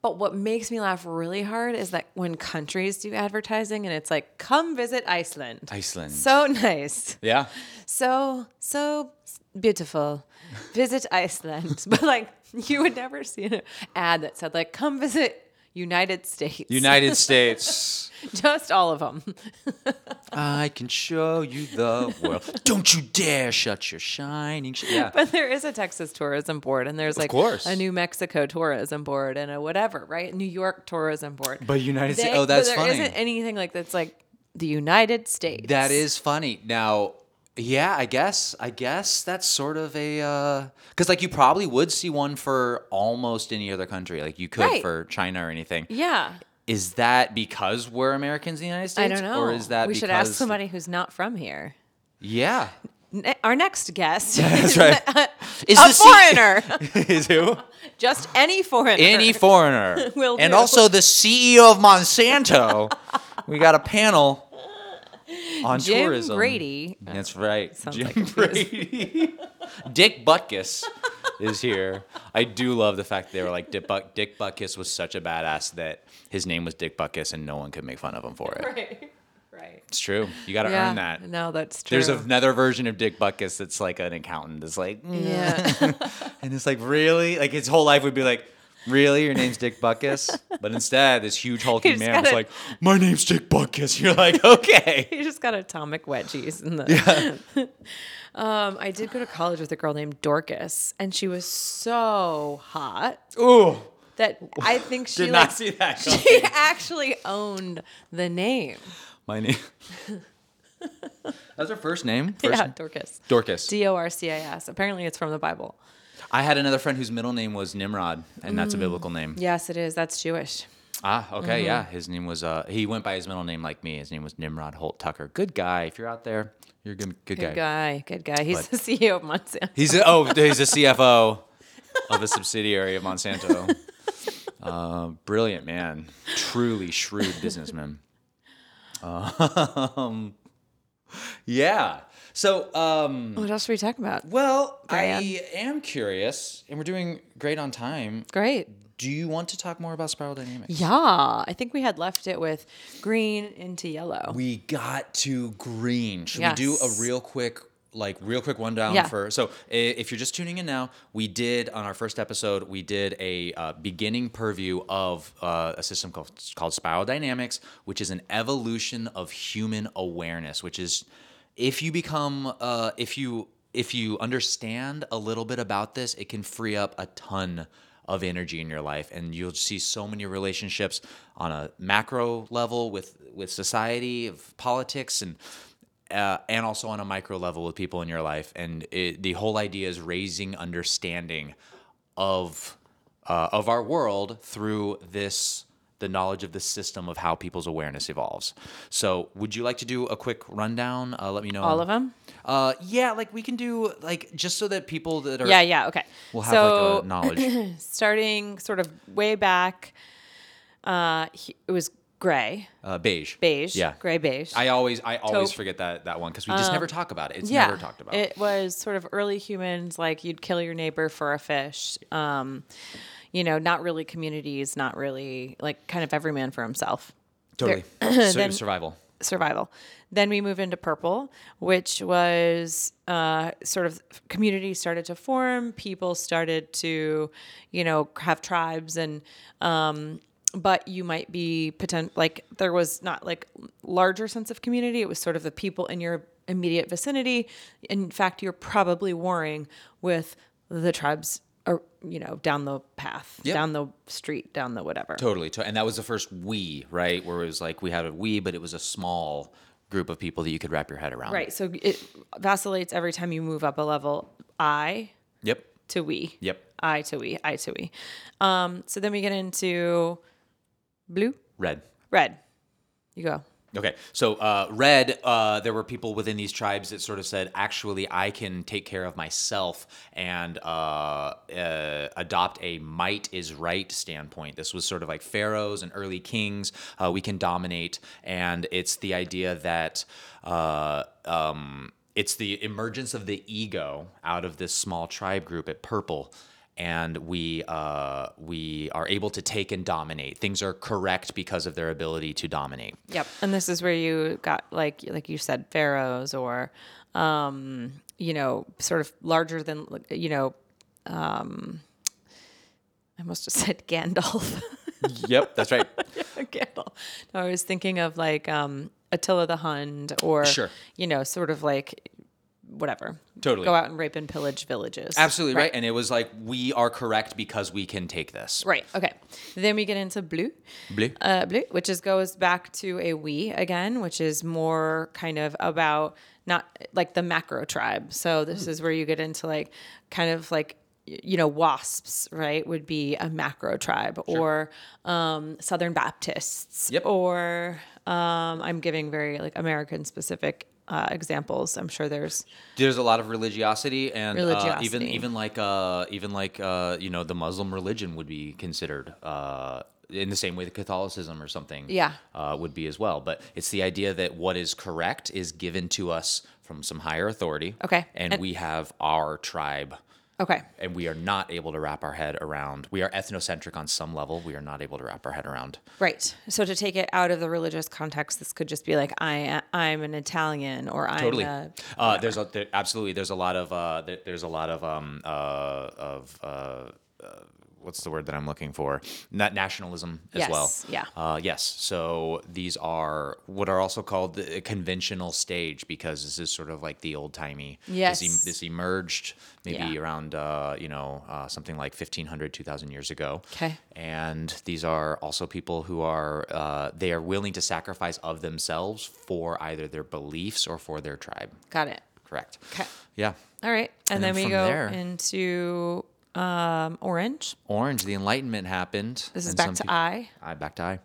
[0.00, 4.10] But what makes me laugh really hard is that when countries do advertising and it's
[4.10, 5.68] like, come visit Iceland.
[5.72, 6.12] Iceland.
[6.12, 7.16] So nice.
[7.20, 7.46] Yeah.
[7.86, 9.10] So, so
[9.58, 10.24] beautiful.
[10.72, 11.84] Visit Iceland.
[11.88, 13.62] But like, you would never see an
[13.96, 15.47] ad that said, like, come visit
[15.78, 16.64] United States.
[16.70, 18.10] United States.
[18.34, 19.22] Just all of them.
[20.32, 22.60] I can show you the world.
[22.64, 24.74] Don't you dare shut your shining.
[24.74, 25.10] Sh- yeah.
[25.14, 29.36] But there is a Texas tourism board, and there's like a New Mexico tourism board,
[29.36, 30.34] and a whatever, right?
[30.34, 31.60] New York tourism board.
[31.64, 32.36] But United States.
[32.36, 32.98] Oh, that's but there funny.
[33.00, 34.18] not anything like that's like
[34.54, 35.68] the United States.
[35.68, 36.60] That is funny.
[36.64, 37.12] Now,
[37.58, 41.92] yeah, I guess I guess that's sort of a uh, because like you probably would
[41.92, 44.20] see one for almost any other country.
[44.22, 44.82] Like you could Right.
[44.82, 45.86] for China or anything.
[45.90, 46.32] Yeah.
[46.66, 49.12] Is that because we're Americans in the United States?
[49.12, 49.40] I don't know.
[49.40, 51.74] Or is that we should ask somebody who's not from here.
[52.20, 52.68] Yeah.
[53.42, 55.00] Our next guest That's is right.
[55.16, 55.28] a,
[55.66, 56.62] Is a the C- foreigner.
[57.14, 57.56] is who?
[57.96, 59.02] Just any foreigner.
[59.02, 60.10] Any foreigner.
[60.14, 60.56] Will and do.
[60.56, 62.92] also the CEO of Monsanto.
[63.46, 64.47] we got a panel
[65.64, 66.36] on Jim tourism.
[66.36, 66.96] Grady.
[67.00, 67.76] That's right.
[67.76, 68.34] Sounds Jim like.
[68.34, 69.34] Brady.
[69.92, 70.84] Dick Butkus
[71.40, 72.04] is here.
[72.34, 75.20] I do love the fact they were like Dick, Buck- Dick Butkus was such a
[75.20, 78.34] badass that his name was Dick Butkus and no one could make fun of him
[78.34, 78.64] for it.
[78.64, 79.12] Right.
[79.52, 79.82] Right.
[79.88, 80.28] It's true.
[80.46, 80.90] You got to Yeah.
[80.90, 81.22] earn that.
[81.28, 81.96] No, that's true.
[82.00, 84.60] There's another version of Dick Butkus that's like an accountant.
[84.60, 85.24] That's like, mm.
[85.24, 85.92] yeah.
[86.42, 87.38] and it's like, really?
[87.38, 88.44] Like his whole life would be like,
[88.88, 89.24] really?
[89.24, 90.38] Your name's Dick Butkus?
[90.60, 94.00] But instead, this huge hulking man was gotta- like, my name's Dick Butkus.
[94.00, 95.08] You're like, okay.
[95.12, 97.38] you just got atomic wedgies in the.
[98.34, 102.60] um, I did go to college with a girl named Dorcas, and she was so
[102.64, 103.76] hot Ooh.
[104.16, 106.18] that I think she Did like not see that coming.
[106.20, 107.82] she actually owned
[108.12, 108.78] the name.
[109.26, 109.56] My name.
[111.56, 112.34] That's her first name?
[112.34, 112.68] First yeah.
[112.74, 113.20] Dorcas.
[113.28, 113.66] Dorcas.
[113.66, 114.68] D O R C A S.
[114.68, 115.74] Apparently, it's from the Bible.
[116.30, 119.34] I had another friend whose middle name was Nimrod, and that's a biblical name.
[119.38, 119.94] Yes, it is.
[119.94, 120.66] That's Jewish.
[121.02, 121.64] Ah, okay, Mm-hmm.
[121.66, 121.84] yeah.
[121.86, 122.42] His name was.
[122.44, 123.98] Uh, he went by his middle name like me.
[123.98, 125.30] His name was Nimrod Holt Tucker.
[125.32, 125.84] Good guy.
[125.84, 126.52] If you're out there,
[126.84, 127.54] you're a good, good, Good guy.
[127.54, 128.04] guy.
[128.06, 128.42] Good guy.
[128.44, 129.68] He's But- the CEO of Monsanto.
[129.74, 131.38] He's a, oh, he's a CFO
[132.10, 133.74] of a subsidiary of Monsanto.
[134.62, 136.06] Uh, brilliant man,
[136.36, 138.00] truly shrewd businessman.
[139.00, 140.34] Um,
[141.46, 142.00] yeah.
[142.38, 144.24] So, um, What else are we talking about?
[144.24, 145.16] well, Brian.
[145.24, 148.26] I am curious, and we're doing great on time.
[148.30, 148.68] Great.
[148.96, 150.78] Do you want to talk more about spiral dynamics?
[150.80, 152.64] Yeah, I think we had left it with
[153.00, 154.30] green into yellow.
[154.36, 156.26] We got to green.
[156.26, 157.58] Should we do a real quick,
[157.92, 159.08] like real quick rundown Yeah.
[159.08, 159.32] for?
[159.32, 163.16] So if you're just tuning in now, we did on our first episode, we did
[163.18, 168.22] a uh, beginning purview of uh, a system called, called spiral dynamics, which is an
[168.30, 170.62] evolution of human awareness.
[170.62, 171.04] Which is,
[171.58, 176.30] if you become, uh, if you if you understand a little bit about this, it
[176.30, 177.66] can free up a ton
[178.06, 179.10] of energy in your life.
[179.12, 181.02] And you'll see so many relationships
[181.36, 185.36] on a macro level with with society of politics and
[186.10, 188.52] uh, and also on a micro level with people in your life.
[188.56, 191.54] And it, the whole idea is raising understanding
[192.16, 192.78] of
[193.26, 195.66] uh, of our world through this
[196.00, 198.54] the knowledge of the system of how people's awareness evolves
[198.90, 201.88] so would you like to do a quick rundown uh, let me know All of
[201.88, 202.14] them?
[202.44, 205.88] uh yeah like we can do like just so that people that are Yeah, yeah,
[205.88, 206.04] okay.
[206.32, 206.62] will have so,
[206.96, 209.92] like a knowledge starting sort of way back,
[210.84, 211.90] uh, he, it was
[212.20, 214.52] gray, uh, beige beige, yeah gray beige.
[214.56, 215.56] I always I always Taupe.
[215.56, 217.38] forget that that one because we just never talk about it.
[217.38, 218.14] It's yeah, never talked about.
[218.14, 221.98] It was sort of early humans, like you'd kill your neighbor for a fish.
[222.10, 222.64] Um,
[223.32, 227.12] you know, not really communities, not really like kind of every man for himself.
[227.56, 227.84] totally.
[228.02, 228.96] so, then- survival.
[229.20, 229.70] survival.
[230.10, 234.00] Then we move into purple, which was uh, sort of
[234.30, 235.72] communities started to form.
[235.72, 237.30] People started to,
[237.72, 239.20] you know, have tribes and,
[239.60, 240.20] um,
[240.54, 243.48] but you might be potent like there was not like
[243.82, 245.02] larger sense of community.
[245.02, 247.48] It was sort of the people in your immediate vicinity.
[247.90, 249.68] In fact, you're probably warring
[250.00, 250.36] with
[250.70, 253.54] the tribes, or you know, down the path, Yep.
[253.54, 255.16] down the street, down the whatever.
[255.16, 255.50] Totally.
[255.64, 257.24] And that was the first we, right?
[257.24, 259.52] Where it was like we had a we, but it was a small
[259.90, 261.32] group of people that you could wrap your head around.
[261.32, 261.52] Right.
[261.52, 262.02] So it
[262.38, 264.32] vacillates every time you move up a level.
[264.60, 265.10] I
[265.42, 265.64] Yep.
[265.88, 266.36] to we.
[266.40, 266.62] Yep.
[266.80, 267.38] I to we.
[267.42, 267.90] I to we.
[268.40, 270.18] Um, so then we get into
[271.08, 271.82] blue, Red.
[272.10, 272.38] red.
[273.16, 273.42] You go.
[273.78, 277.52] Okay, so uh, red, uh, there were people within these tribes that sort of said,
[277.54, 283.90] actually, I can take care of myself and uh, uh, adopt a might is right
[283.92, 284.56] standpoint.
[284.56, 286.72] This was sort of like pharaohs and early kings.
[286.98, 290.04] Uh, we can dominate, and it's the idea that.
[290.42, 295.82] Uh, um, it's the emergence of the ego out of this small tribe group at
[295.82, 296.32] Purple,
[296.78, 300.38] and we uh, we are able to take and dominate.
[300.38, 302.94] Things are correct because of their ability to dominate.
[303.08, 303.26] Yep.
[303.42, 306.70] And this is where you got like like you said pharaohs or
[307.14, 310.54] um, you know, sort of larger than you know,
[311.06, 311.80] um
[313.18, 314.62] I must have said Gandalf.
[315.28, 315.86] yep, that's right.
[316.36, 316.92] Gandalf.
[317.34, 320.70] No, I was thinking of like um Attila the Hun or Sure.
[320.96, 322.10] you know, sort of like
[322.70, 323.18] whatever.
[323.40, 323.64] Totally.
[323.64, 325.14] Go out and rape and pillage villages.
[325.16, 325.70] Absolutely right.
[325.72, 328.62] And it was like we are correct because we can take this.
[328.66, 328.84] Right.
[328.94, 329.12] Okay.
[329.54, 330.50] Then we get into blue.
[330.90, 331.10] Blue.
[331.20, 335.56] Uh, blue, which is goes back to a we again, which is more kind of
[335.60, 336.16] about
[336.46, 338.12] not like the macro tribe.
[338.12, 338.70] So this Hmm.
[338.70, 339.70] is where you get into like
[340.10, 342.66] kind of like you know wasps, right?
[342.66, 344.70] Would be a macro tribe or
[345.06, 347.06] um, Southern Baptists, Yep.
[347.06, 351.76] or um, I'm giving very like American specific uh, examples.
[351.76, 352.44] I'm sure there's
[352.76, 357.10] There's a lot of religiosity and Uh, even even like uh, even like uh, you
[357.10, 361.48] know the Muslim religion would be considered uh, in the same way that Catholicism or
[361.48, 362.12] something Yeah.
[362.34, 363.20] uh, would be as well.
[363.20, 367.28] But it's the idea that what is correct is given to us from some higher
[367.28, 367.74] authority.
[367.84, 368.06] Okay.
[368.14, 369.94] and, And- we have our tribe.
[370.40, 370.62] Okay.
[370.78, 372.88] And we are not able to wrap our head around.
[372.90, 374.40] We are ethnocentric on some level.
[374.44, 375.78] We are not able to wrap our head around.
[375.98, 376.34] Right.
[376.48, 379.62] So to take it out of the religious context, this could just be like I
[379.72, 383.56] I'm an Italian or I'm totally a, uh, there's a there, absolutely there's a lot
[383.56, 386.46] of uh, there, there's a lot of um uh, of uh,
[387.22, 387.30] uh,
[387.88, 391.04] what's the word that I'm looking for not nationalism as Yes, well yeah.
[391.16, 396.50] uh, yes so these are what are also called the conventional stage because this is
[396.50, 398.20] sort of like the old timey Yes.
[398.20, 399.32] this, this emerged
[399.64, 400.00] maybe Yeah.
[400.00, 403.78] around uh, you know uh, something like 1500 2000 years ago Okay.
[403.96, 409.02] and these are also people who are uh, they are willing to sacrifice of themselves
[409.04, 412.02] for either their beliefs or for their tribe got it.
[412.28, 412.84] correct Okay.
[413.16, 413.32] yeah
[413.64, 413.90] All right.
[414.10, 417.56] And, And then, then we go there- into Um, orange.
[417.66, 419.30] Orange, the Enlightenment happened.
[419.34, 420.30] This is back to peop- I.
[420.42, 420.98] I back to I.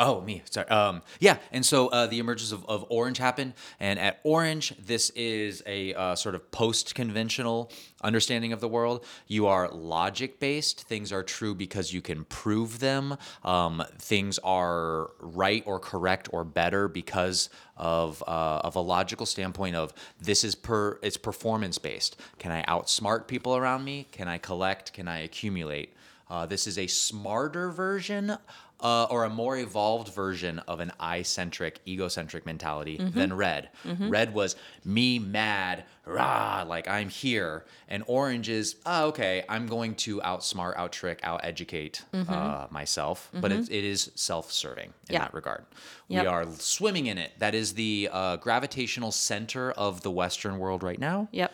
[0.00, 0.42] Oh, me.
[0.48, 0.68] Sorry.
[0.68, 1.38] Um, yeah.
[1.50, 3.54] And so uh, the emergence of, of Orange happened.
[3.80, 9.04] And at Orange, this is a uh, sort of post conventional understanding of the world.
[9.26, 10.82] You are logic based.
[10.82, 13.16] Things are true because you can prove them.
[13.42, 19.74] Um, things are right or correct or better because of, uh, of a logical standpoint
[19.74, 22.20] of this is per it's performance based.
[22.38, 24.06] Can I outsmart people around me?
[24.12, 24.92] Can I collect?
[24.92, 25.92] Can I accumulate?
[26.30, 28.36] Uh, this is a smarter version
[28.80, 33.70] uh, or a more evolved version of an I-centric, egocentric mentality than red.
[33.84, 34.54] Red was
[34.84, 39.44] me mad, rah, like I'm here, and orange is oh, okay.
[39.48, 45.20] I'm going to outsmart, outtrick, out-educate uh, myself, but it, it is self-serving in Yeah.
[45.20, 45.64] that regard.
[46.08, 46.22] Yep.
[46.22, 47.32] We are swimming in it.
[47.38, 51.52] That is the uh, gravitational center of the Western world right now, Yep.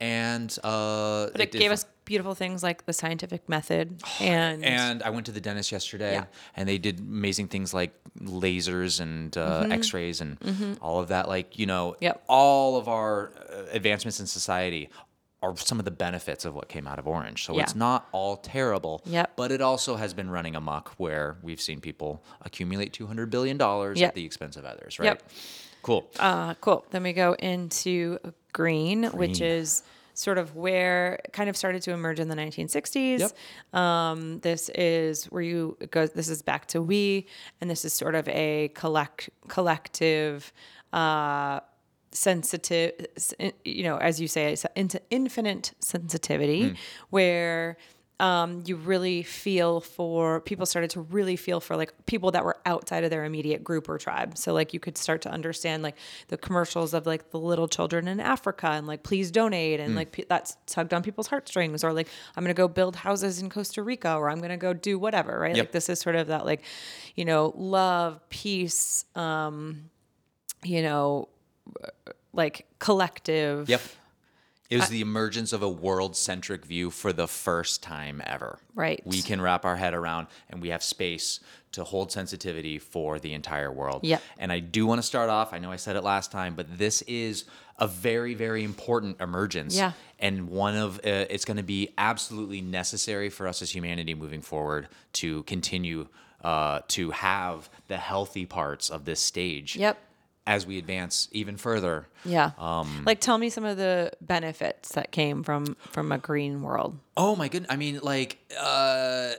[0.00, 5.10] and uh, But it, gave us beautiful things like the scientific method and, And I
[5.10, 6.24] went to the dentist yesterday, Yeah.
[6.56, 10.32] and they did amazing things like lasers and uh, X-rays and
[10.82, 11.28] all of that.
[11.28, 12.04] Like you know, Mm-hmm.
[12.04, 12.24] Yep.
[12.28, 13.12] all of our
[13.48, 14.88] uh, advancements in society
[15.42, 17.44] are some of the benefits of what came out of Orange.
[17.46, 17.62] So Yeah.
[17.62, 19.02] it's not all terrible.
[19.06, 19.26] Yep.
[19.36, 23.56] But it also has been running amok, where we've seen people accumulate two hundred billion
[23.56, 24.08] dollars Yep.
[24.08, 24.98] at the expense of others.
[24.98, 25.06] Right.
[25.06, 25.22] Yep.
[25.82, 26.02] Cool.
[26.18, 26.84] Uh, cool.
[26.90, 28.18] Then we go into
[28.52, 29.82] green, which is
[30.20, 33.20] sort of where kind of started to emerge in the 1960s.
[33.20, 33.80] Yep.
[33.80, 36.06] Um, this is where you go.
[36.06, 37.26] This is back to we,
[37.60, 40.52] and this is sort of a collect collective.
[40.92, 41.60] Uh,
[42.12, 43.06] sensitive
[43.64, 46.74] you know as you say it's infinite sensitivity
[47.10, 47.76] where
[48.20, 52.58] um, you really feel for people started to really feel for like people that were
[52.66, 55.96] outside of their immediate group or tribe so like you could start to understand like
[56.28, 60.12] the commercials of like the little children in africa and like please donate and like
[60.12, 63.82] pe- that's tugged on people's heartstrings or like i'm gonna go build houses in costa
[63.82, 65.66] rica or i'm gonna go do whatever right Yep.
[65.66, 66.60] like this is sort of that like
[67.16, 69.88] you know love peace um
[70.62, 71.28] you know
[72.32, 73.80] like collective Yep.
[74.70, 78.60] It was the emergence of a world centric view for the first time ever.
[78.74, 79.02] Right.
[79.04, 81.40] We can wrap our head around and we have space
[81.72, 84.04] to hold sensitivity for the entire world.
[84.04, 84.22] Yep.
[84.38, 86.78] And I do want to start off, I know I said it last time, but
[86.78, 87.44] this is
[87.78, 89.76] a very, very important emergence.
[89.76, 89.92] Yeah.
[90.18, 94.42] And one of, uh, it's going to be absolutely necessary for us as humanity moving
[94.42, 96.06] forward to continue
[96.42, 99.76] uh, to have the healthy parts of this stage.
[99.76, 99.98] Yep.
[100.46, 102.08] As we advance even further.
[102.24, 102.52] Yeah.
[102.58, 106.98] Um, like tell me some of the benefits that came from from a green world.
[107.16, 107.70] Oh my goodness!
[107.70, 109.32] I mean, like uh,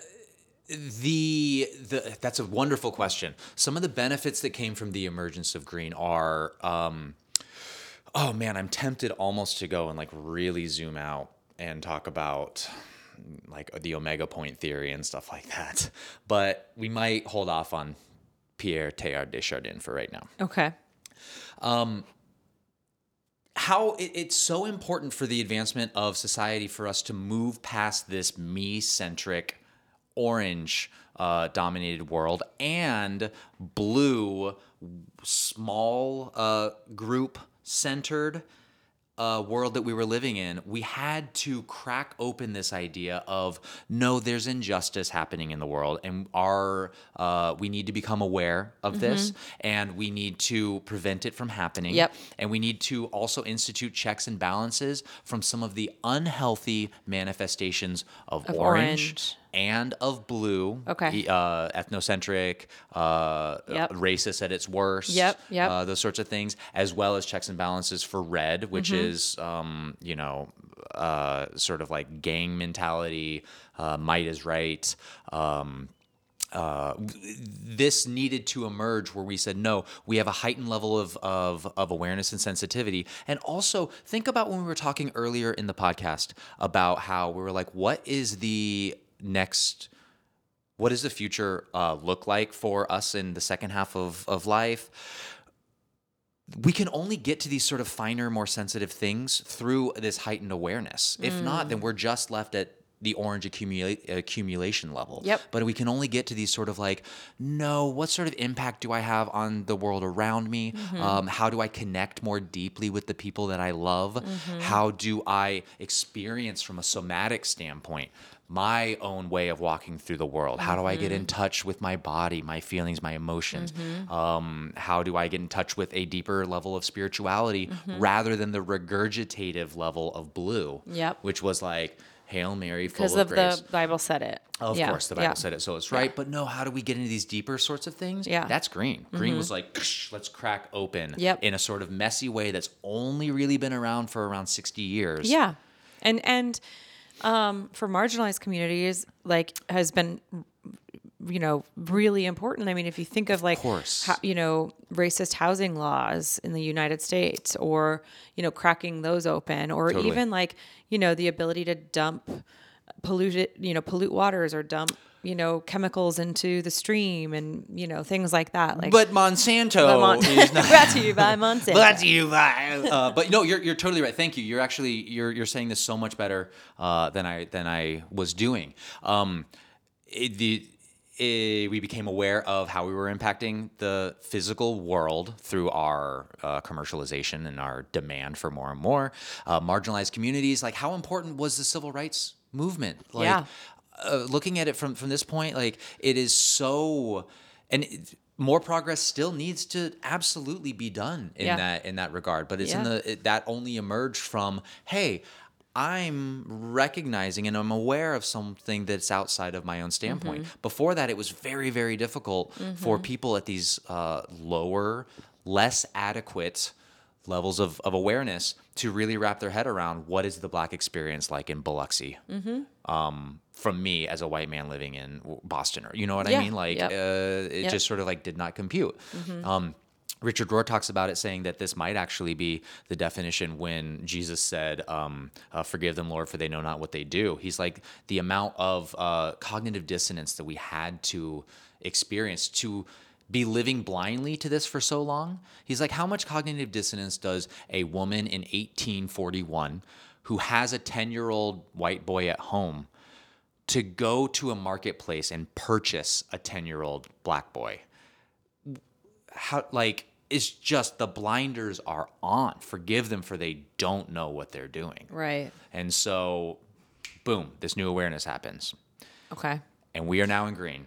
[0.70, 3.36] the the that's a wonderful question.
[3.56, 7.16] Some of the benefits that came from the emergence of green are, um,
[8.16, 12.70] oh man, I'm tempted almost to go and like really zoom out and talk about
[13.47, 15.89] like the omega point theory and stuff like that.
[16.28, 17.95] But we might hold off on
[18.58, 20.72] Pierre Teilhard de Chardin for right now Okay.
[23.55, 28.09] How it, it's so important for the advancement of society for us to move past
[28.09, 29.57] this me centric
[30.16, 34.55] orange uh, dominated world and blue
[35.24, 38.41] small uh, group centered
[39.22, 43.59] uh, world that we were living in, we had to crack open this idea of
[43.88, 48.74] no, there's injustice happening in the world, and our uh, we need to become aware
[48.82, 51.93] of this, and we need to prevent it from happening.
[51.93, 52.15] Yep.
[52.39, 58.05] And we need to also institute checks and balances from some of the unhealthy manifestations
[58.28, 59.38] of, Of orange, orange.
[59.54, 60.82] And of blue.
[60.88, 61.26] Okay.
[61.28, 63.91] Uh, ethnocentric, uh, Yep.
[63.91, 65.10] racist at its worst.
[65.10, 65.70] Yep, yep.
[65.70, 69.06] Uh, those sorts of things, as well as checks and balances for red, which Mm-hmm.
[69.10, 70.49] is, um, you know,
[70.95, 73.43] uh, sort of like gang mentality,
[73.78, 74.95] uh, might is right.
[75.32, 75.89] Um,
[76.54, 81.16] uh, this needed to emerge where we said no we have a heightened level of,
[81.24, 85.68] of, of awareness and sensitivity and also think about when we were talking earlier in
[85.68, 89.89] the podcast about how we were like what is the next
[90.82, 94.47] what does the future uh, look like for us in the second half of, of
[94.47, 94.89] life?
[96.63, 100.51] We can only get to these sort of finer more sensitive things through this heightened
[100.51, 101.19] awareness.
[101.22, 105.22] If not then we're just left at the orange accumulate, accumulation level.
[105.24, 105.41] Yep.
[105.51, 107.03] but we can only get to these sort of like
[107.39, 110.74] no what sort of impact do i have on the world around me?
[110.99, 114.24] Um, how do i connect more deeply with the people that i love?
[114.61, 118.09] How do i experience from a somatic standpoint
[118.54, 120.60] my own way of walking through the world.
[120.60, 123.72] How do I get in touch with my body, my feelings, my emotions?
[124.10, 128.52] Um, how do I get in touch with a deeper level of spirituality rather than
[128.52, 130.82] the regurgitative level of blue?
[130.86, 131.20] Yep.
[131.22, 133.60] Which was like, Hail Mary, full Because of, of grace.
[133.62, 134.41] the Bible said it.
[134.62, 135.34] Of Yeah, course, the Bible yeah.
[135.34, 136.16] said it, so it's right.
[136.16, 138.26] But no, how do we get into these deeper sorts of things?
[138.26, 138.41] Yeah.
[138.41, 138.49] Mm-hmm.
[138.49, 139.06] that's green.
[139.14, 139.76] Green was like,
[140.12, 141.39] let's crack open Yep.
[141.41, 145.30] in a sort of messy way that's only really been around for around 60 years.
[145.30, 145.56] Yeah,
[146.02, 146.58] and and
[147.24, 150.19] um, for marginalized communities, like has been,
[151.28, 152.67] you know, really important.
[152.69, 153.59] I mean, if you think of like,
[154.07, 158.03] ho- you know, racist housing laws in the United States, or
[158.36, 160.07] you know, cracking those open, or Totally.
[160.07, 160.55] even like,
[160.89, 162.30] you know, the ability to dump
[163.03, 167.88] polluted, you know, pollute waters or dump, you know, chemicals into the stream, and you
[167.88, 168.78] know, things like that.
[168.80, 170.67] Like, But Monsanto But Mon- is not.
[170.67, 171.74] brought to you by Monsanto.
[171.74, 172.82] Brought to you by.
[172.91, 174.15] Uh, but no, you're, you're totally right.
[174.15, 174.43] Thank you.
[174.43, 178.34] You're actually you're you're saying this so much better uh, than I than I was
[178.34, 178.74] doing.
[179.03, 179.45] Um,
[180.07, 180.67] it, the
[181.19, 186.61] eh, we became aware of how we were impacting the physical world through our uh,
[186.61, 189.11] commercialization and our demand for more and more
[189.45, 190.63] uh, marginalized communities.
[190.63, 192.97] Like, how important was the civil rights movement?
[193.13, 193.45] Like, Yeah.
[194.04, 197.28] Uh, looking at it from from this point, like it is so,
[197.70, 201.58] and it, more progress still needs to absolutely be done in Yeah.
[201.58, 202.48] that in that regard.
[202.48, 205.24] But it's in the it, that only emerged from hey.
[205.74, 210.44] I'm recognizing and I'm aware of something that's outside of my own standpoint.
[210.44, 210.62] Mm-hmm.
[210.62, 215.08] Before that, it was very, very difficult for people at these uh, lower,
[215.46, 216.74] less adequate
[217.28, 221.30] levels of, of awareness to really wrap their head around what is the black experience
[221.30, 222.17] like in Biloxi
[222.86, 226.39] um, from me as a white man living in Boston, or you know what I
[226.39, 226.53] mean?
[226.53, 226.91] Like, yep.
[226.91, 227.51] uh, it Yep.
[227.51, 227.69] Mm-hmm.
[227.69, 228.97] just sort of like did not compute.
[229.43, 229.76] Um,
[230.22, 234.39] Richard Rohr talks about it, saying that this might actually be the definition when Jesus
[234.39, 237.84] said, um, uh, "Forgive them, Lord, for they know not what they do." He's like
[238.07, 241.43] the amount of uh, cognitive dissonance that we had to
[241.82, 242.86] experience to
[243.32, 245.40] be living blindly to this for so long.
[245.66, 249.84] He's like, how much cognitive dissonance does a woman in 1841
[250.24, 252.88] who has a 10 year old white boy at home
[253.68, 257.80] to go to a marketplace and purchase a 10 year old black boy?
[259.34, 262.56] How, like, it's just the blinders are on.
[262.60, 265.08] Forgive them for they don't know what they're doing.
[265.10, 265.52] right?
[265.74, 266.58] And so,
[267.24, 268.74] boom, this new awareness happens
[269.32, 269.62] Okay.
[269.94, 270.86] and we are now in green.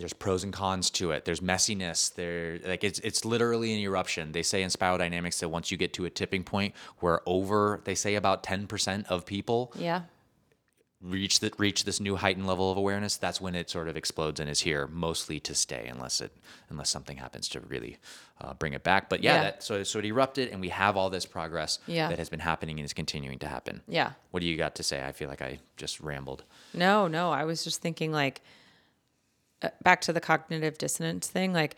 [0.00, 1.24] There's pros and cons to it.
[1.24, 2.12] There's messiness.
[2.14, 4.32] There, like it's it's literally an eruption.
[4.32, 7.80] They say in spiral dynamics that once you get to a tipping point where over,
[7.84, 10.02] they say about ten percent of people Yeah.
[11.02, 13.16] reach that reach this new heightened level of awareness.
[13.16, 16.30] That's when it sort of explodes and is here, mostly to stay, unless it
[16.68, 17.96] unless something happens to really
[18.40, 19.08] uh, bring it back.
[19.08, 19.42] But yeah, Yeah.
[19.44, 22.08] that so so it erupted, and we have all this progress Yeah.
[22.08, 23.82] that has been happening and is continuing to happen.
[23.88, 24.12] Yeah.
[24.30, 25.02] What do you got to say?
[25.04, 26.44] I feel like I just rambled.
[26.74, 27.30] No, no.
[27.30, 28.42] I was just thinking like
[29.62, 31.52] Uh, back to the cognitive dissonance thing.
[31.52, 31.76] Like,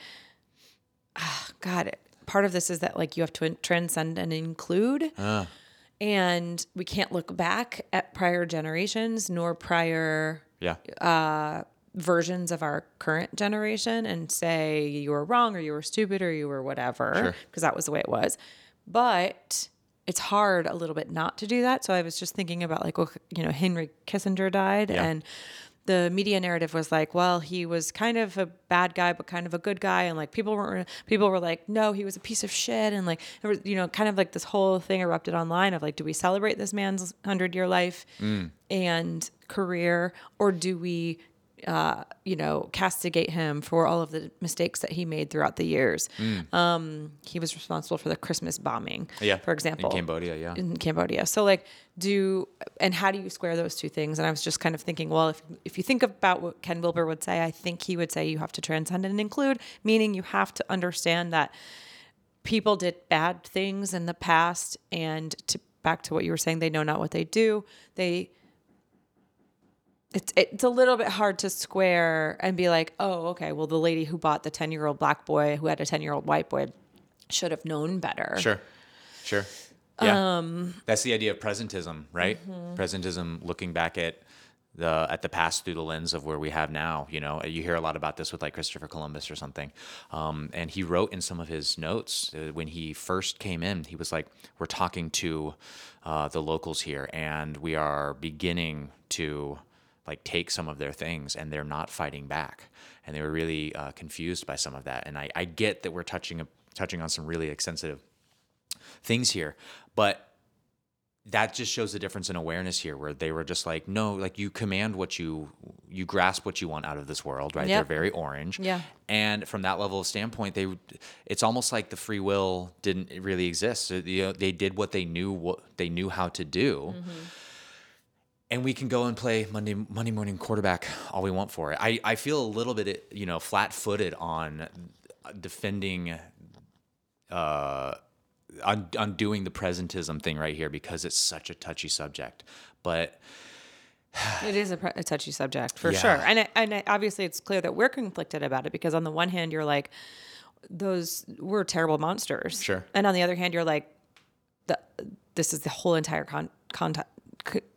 [1.16, 5.10] ah, God, it- part of this is that like you have to transcend and include.
[5.18, 5.46] Ah.
[6.00, 10.76] And we can't look back at prior generations nor prior Yeah.
[11.00, 11.62] Uh,
[11.94, 16.32] versions of our current generation and say you were wrong or you were stupid or
[16.32, 17.34] you were whatever Sure.
[17.50, 18.38] because that was the way it was
[18.86, 19.68] but
[20.06, 22.82] it's hard a little bit not to do that so i was just thinking about
[22.82, 25.04] like well, you know henry kissinger died Yeah.
[25.04, 25.22] and
[25.86, 29.46] the media narrative was like well he was kind of a bad guy but kind
[29.46, 30.04] of a good guy.
[30.04, 32.92] And like people were people were like no he was a piece of shit.
[32.92, 35.96] And like was you know kind of like this whole thing erupted online of like
[35.96, 38.50] do we celebrate this man's 100 year life mm.
[38.70, 41.18] and career or do we
[41.66, 45.64] uh, you know, castigate him for all of the mistakes that he made throughout the
[45.64, 46.08] years.
[46.52, 49.36] Um, he was responsible for the Christmas bombing, Yeah.
[49.38, 50.54] for example, In Cambodia, yeah.
[50.56, 51.26] in Cambodia.
[51.26, 51.66] So like,
[51.98, 52.48] do
[52.80, 54.18] and how do you square those two things?
[54.18, 56.80] And I was just kind of thinking, well, if if you think about what Ken
[56.80, 60.14] Wilber would say, I think he would say you have to transcend and include, meaning
[60.14, 61.52] you have to understand that
[62.44, 66.58] people did bad things in the past, and to back to what you were saying,
[66.60, 67.64] they know not what they do.
[67.96, 68.30] They
[70.14, 73.78] it's it's a little bit hard to square and be like, oh, okay, well, the
[73.78, 76.26] lady who bought the ten year old black boy who had a ten year old
[76.26, 76.66] white boy
[77.30, 78.36] should have known better.
[78.38, 78.60] Sure.
[79.24, 79.46] Sure.
[80.00, 80.38] Yeah.
[80.38, 82.38] Um, That's the idea of presentism, right?
[82.48, 82.74] Mm-hmm.
[82.74, 84.22] Presentism looking back at
[84.74, 87.06] the at the past through the lens of where we have now.
[87.10, 89.72] You know, you hear a lot about this with like Christopher Columbus or something.
[90.10, 93.84] Um, and he wrote in some of his notes uh, when he first came in,
[93.84, 94.26] he was like,
[94.58, 95.54] "We're talking to
[96.04, 99.58] uh, the locals here, and we are beginning to."
[100.06, 102.68] Like take some of their things and they're not fighting back.
[103.06, 105.06] And they were really uh, confused by some of that.
[105.06, 108.02] And I, I get that we're touching touching on some really sensitive
[109.02, 109.56] things here
[109.94, 110.28] but
[111.26, 114.38] that just shows the difference in awareness here where they were just like no like
[114.38, 115.48] you command what you
[115.88, 117.68] you grasp what you want out of this world right?
[117.68, 117.76] Yep.
[117.76, 118.58] they're very orange.
[118.58, 118.80] Yeah.
[119.08, 120.66] and from that level of standpoint they
[121.26, 123.86] it's almost like the free will didn't really exist.
[123.86, 126.94] So, you know, they did what they knew what they knew how to do
[128.52, 131.78] and we can go and play Monday Monday morning quarterback all we want for it.
[131.80, 134.68] I, I feel a little bit you know flat footed on
[135.40, 136.14] defending
[137.30, 137.94] uh
[138.62, 142.44] on, on doing the presentism thing right here because it's such a touchy subject.
[142.82, 143.18] But
[144.44, 145.98] It is a, pre- a touchy subject for Yeah.
[145.98, 149.04] sure, and I, and I, obviously it's clear that we're conflicted about it because on
[149.04, 149.88] the one hand you're like,
[150.68, 152.84] those we're terrible monsters, Sure.
[152.92, 153.88] and on the other hand you're like,
[154.66, 154.78] the,
[155.34, 157.00] this is the whole entire con, con, c-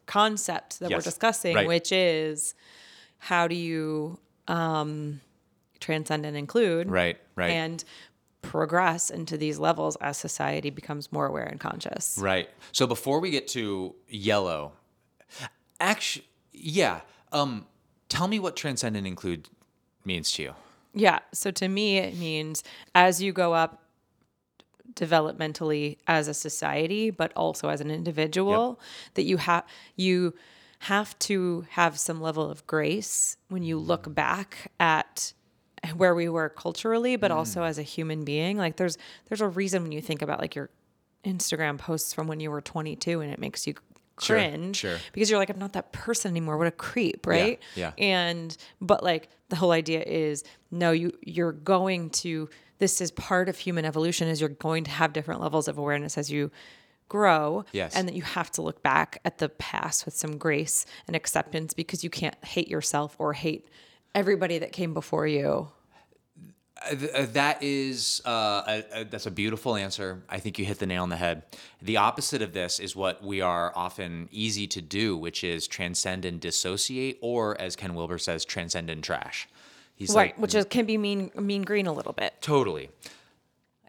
[0.06, 1.68] concept that we're discussing, Right.
[1.68, 2.54] which is
[3.18, 5.22] how do you um,
[5.80, 7.52] transcend and include, right, right.
[7.52, 7.84] and
[8.42, 12.18] progress into these levels as society becomes more aware and conscious.
[12.22, 12.50] Right.
[12.72, 14.74] So before we get to yellow,
[15.80, 17.02] actually, yeah.
[17.32, 17.66] Um,
[18.08, 19.50] tell me what transcend and include
[20.06, 20.54] means to you.
[20.94, 21.20] Yeah.
[21.34, 22.64] So to me, it means
[22.94, 23.82] as you go up
[24.96, 28.80] developmentally as a society, but also as an individual,
[29.16, 29.64] that you have
[29.96, 30.34] you
[30.80, 35.34] have to have some level of grace when you look back at
[35.96, 37.68] where we were culturally, but also Mm.
[37.70, 38.58] as a human being.
[38.58, 38.98] Like there's
[39.28, 40.70] there's a reason when you think about like your
[41.24, 43.74] Instagram posts from when you were 22 and it makes you
[44.16, 44.98] cringe sure.
[45.14, 46.58] because you're like I'm not that person anymore.
[46.58, 47.60] What a creep, right?
[47.76, 47.92] yeah.
[47.98, 53.48] And but like the whole idea is no, you you're going to this is part
[53.50, 56.52] of human evolution is you're going to have different levels of awareness as you
[57.08, 57.96] grow Yes.
[57.96, 61.74] and that you have to look back at the past with some grace and acceptance
[61.74, 63.68] because you can't hate yourself or hate
[64.16, 65.70] everybody that came before you
[66.94, 70.24] that is uh, a, a, that's a beautiful answer.
[70.30, 71.44] I think you hit the nail on the head.
[71.82, 76.26] The opposite of this is what we are often easy to do, which is transcend
[76.26, 79.48] and dissociate, or as Ken Wilber says, transcend and trash.
[79.96, 82.90] He's right like, which is can be mean mean green a little bit totally.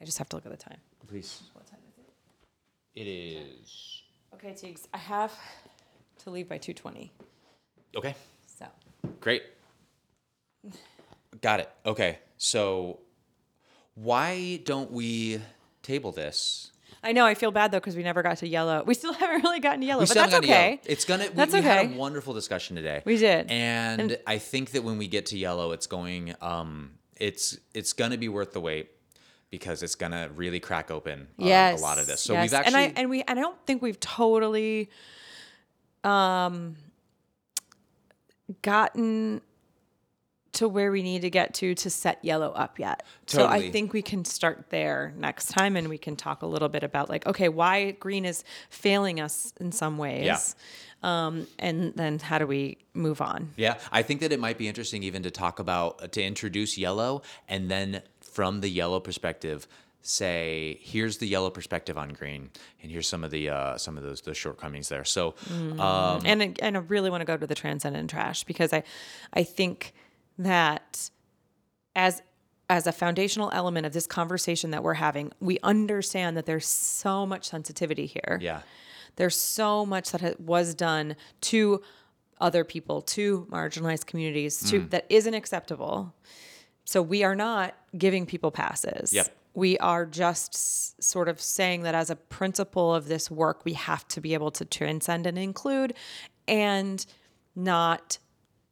[0.01, 0.79] i just have to look at the time
[1.09, 1.43] Please.
[1.53, 3.01] What time is it?
[3.01, 4.03] It is
[4.33, 5.37] okay Tiggs, i have
[6.19, 7.11] to leave by 220
[7.97, 8.15] okay.
[8.47, 8.67] so
[9.21, 9.43] Great.
[11.41, 11.71] Got it.
[11.85, 12.19] Okay.
[12.39, 13.01] So
[13.95, 15.41] why don't we
[15.83, 16.71] table this?
[17.03, 17.25] I know.
[17.25, 18.83] I feel bad though because we never got to yellow.
[18.85, 20.69] We still haven't really gotten to yellow, We but that's haven't gotten to okay.
[20.71, 20.81] yellow.
[20.87, 21.25] It's gonna.
[21.25, 21.95] We, That's we had okay.
[21.95, 23.03] a wonderful discussion today.
[23.05, 23.51] We did.
[23.51, 26.35] and, I think that when we get to yellow, it's going.
[26.41, 28.91] Um, it's it's gonna be worth the wait
[29.51, 32.21] because it's gonna really crack open uh, yes, a lot of this.
[32.21, 32.43] So yes.
[32.43, 32.85] we've actually.
[32.85, 34.91] and I and we and I don't think we've totally
[36.05, 36.77] um
[38.63, 39.41] gotten
[40.57, 43.03] to where we need to get to to set yellow up yet.
[43.27, 46.69] So I think we can start there next time and we can talk a little
[46.69, 50.25] bit about like okay, why green is failing us in some ways.
[50.25, 50.39] Yeah.
[51.03, 53.53] Um and then how do we move on?
[53.57, 57.23] Yeah, I think that it might be interesting even to talk about to introduce yellow
[57.49, 59.67] and then from the yellow perspective
[60.03, 62.49] say here's the yellow perspective on green
[62.81, 65.05] and here's some of the uh, some of those the shortcomings there.
[65.05, 65.35] So
[65.79, 68.73] um, and I- and I really want to go to the transcend and trash because
[68.73, 68.85] I
[69.33, 69.93] I think
[70.39, 71.11] that
[71.95, 72.23] as
[72.69, 77.25] as a foundational element of this conversation that we're having, we understand that there's so
[77.25, 78.41] much sensitivity here.
[78.43, 78.63] yeah,
[79.15, 81.81] There's so much that was done to
[82.41, 84.91] other people, to marginalized communities, to Mm.
[84.91, 86.13] that isn't acceptable.
[86.85, 89.13] So we are not giving people passes.
[89.13, 89.29] Yep.
[89.55, 93.75] We are just s- sort of saying that as a principle of this work, we
[93.75, 95.95] have to be able to transcend and include
[96.49, 97.07] and
[97.55, 98.19] not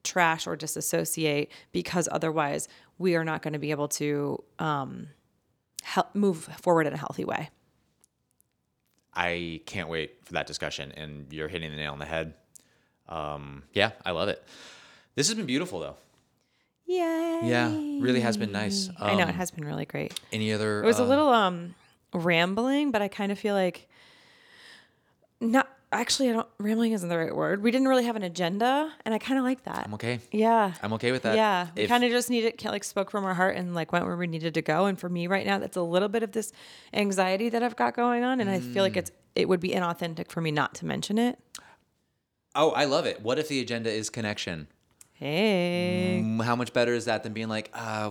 [0.05, 2.68] trash or disassociate because otherwise
[2.98, 5.09] we are not going to be able to um,
[5.82, 7.51] help move forward in a healthy way.
[9.12, 12.35] I can't wait for that discussion and you're hitting the nail on the head.
[13.09, 14.43] Um, yeah, I love it.
[15.14, 15.97] This has been beautiful though.
[16.86, 17.40] Yay.
[17.44, 17.68] Yeah,
[18.02, 18.90] really has been nice.
[19.01, 20.18] I know it Um, has been really great.
[20.32, 20.82] Any other?
[20.82, 21.74] It was a uh, little um
[22.12, 23.89] rambling, but I kind of feel like
[25.40, 25.68] not
[26.00, 27.62] actually I don't rambling isn't the right word.
[27.62, 29.84] We didn't really have an agenda and I kind of like that.
[29.86, 30.20] I'm okay.
[30.32, 30.72] Yeah.
[30.82, 31.36] I'm okay with that.
[31.36, 34.16] Yeah, we kind of just needed, like, spoke from our heart and like went where
[34.16, 34.86] we needed to go.
[34.86, 36.52] And for me right now, that's a little bit of this
[36.92, 38.86] anxiety that I've got going on, and I feel Mm.
[38.88, 41.38] like it's it would be inauthentic for me not to mention it.
[42.54, 43.20] Oh, I love it.
[43.20, 44.68] What if the agenda is connection?
[45.24, 48.10] Hey, Mm, How much better is that than being like, uh,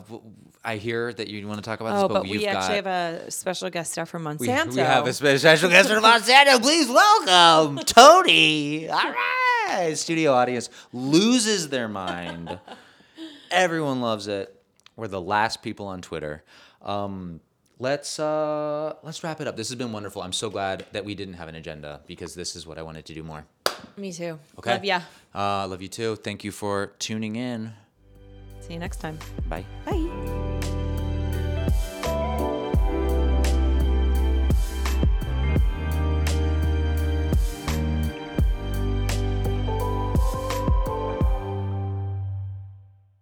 [0.65, 2.85] I hear that you want to talk about oh, this, but, but, we actually got.
[2.85, 4.73] have a special guest star from we, Monsanto.
[4.73, 6.59] we have a special guest from Monsanto.
[6.59, 8.89] Please welcome Tony.
[8.89, 9.13] All
[9.67, 9.93] right.
[9.93, 12.57] Studio audience loses their mind.
[13.51, 14.59] Everyone loves it.
[14.95, 16.43] We're the last people on Twitter.
[16.81, 17.41] Um,
[17.77, 19.55] let's uh let's wrap it up.
[19.55, 20.23] This has been wonderful.
[20.23, 23.05] I'm so glad that we didn't have an agenda because this is what I wanted
[23.05, 23.45] to do more.
[23.97, 24.39] Me too.
[24.59, 24.71] Okay.
[24.71, 25.01] Love ya.
[25.33, 26.15] Uh, love you too.
[26.15, 27.73] Thank you for tuning in.
[28.61, 29.17] See you next time.
[29.49, 29.65] Bye.
[29.85, 30.39] Bye.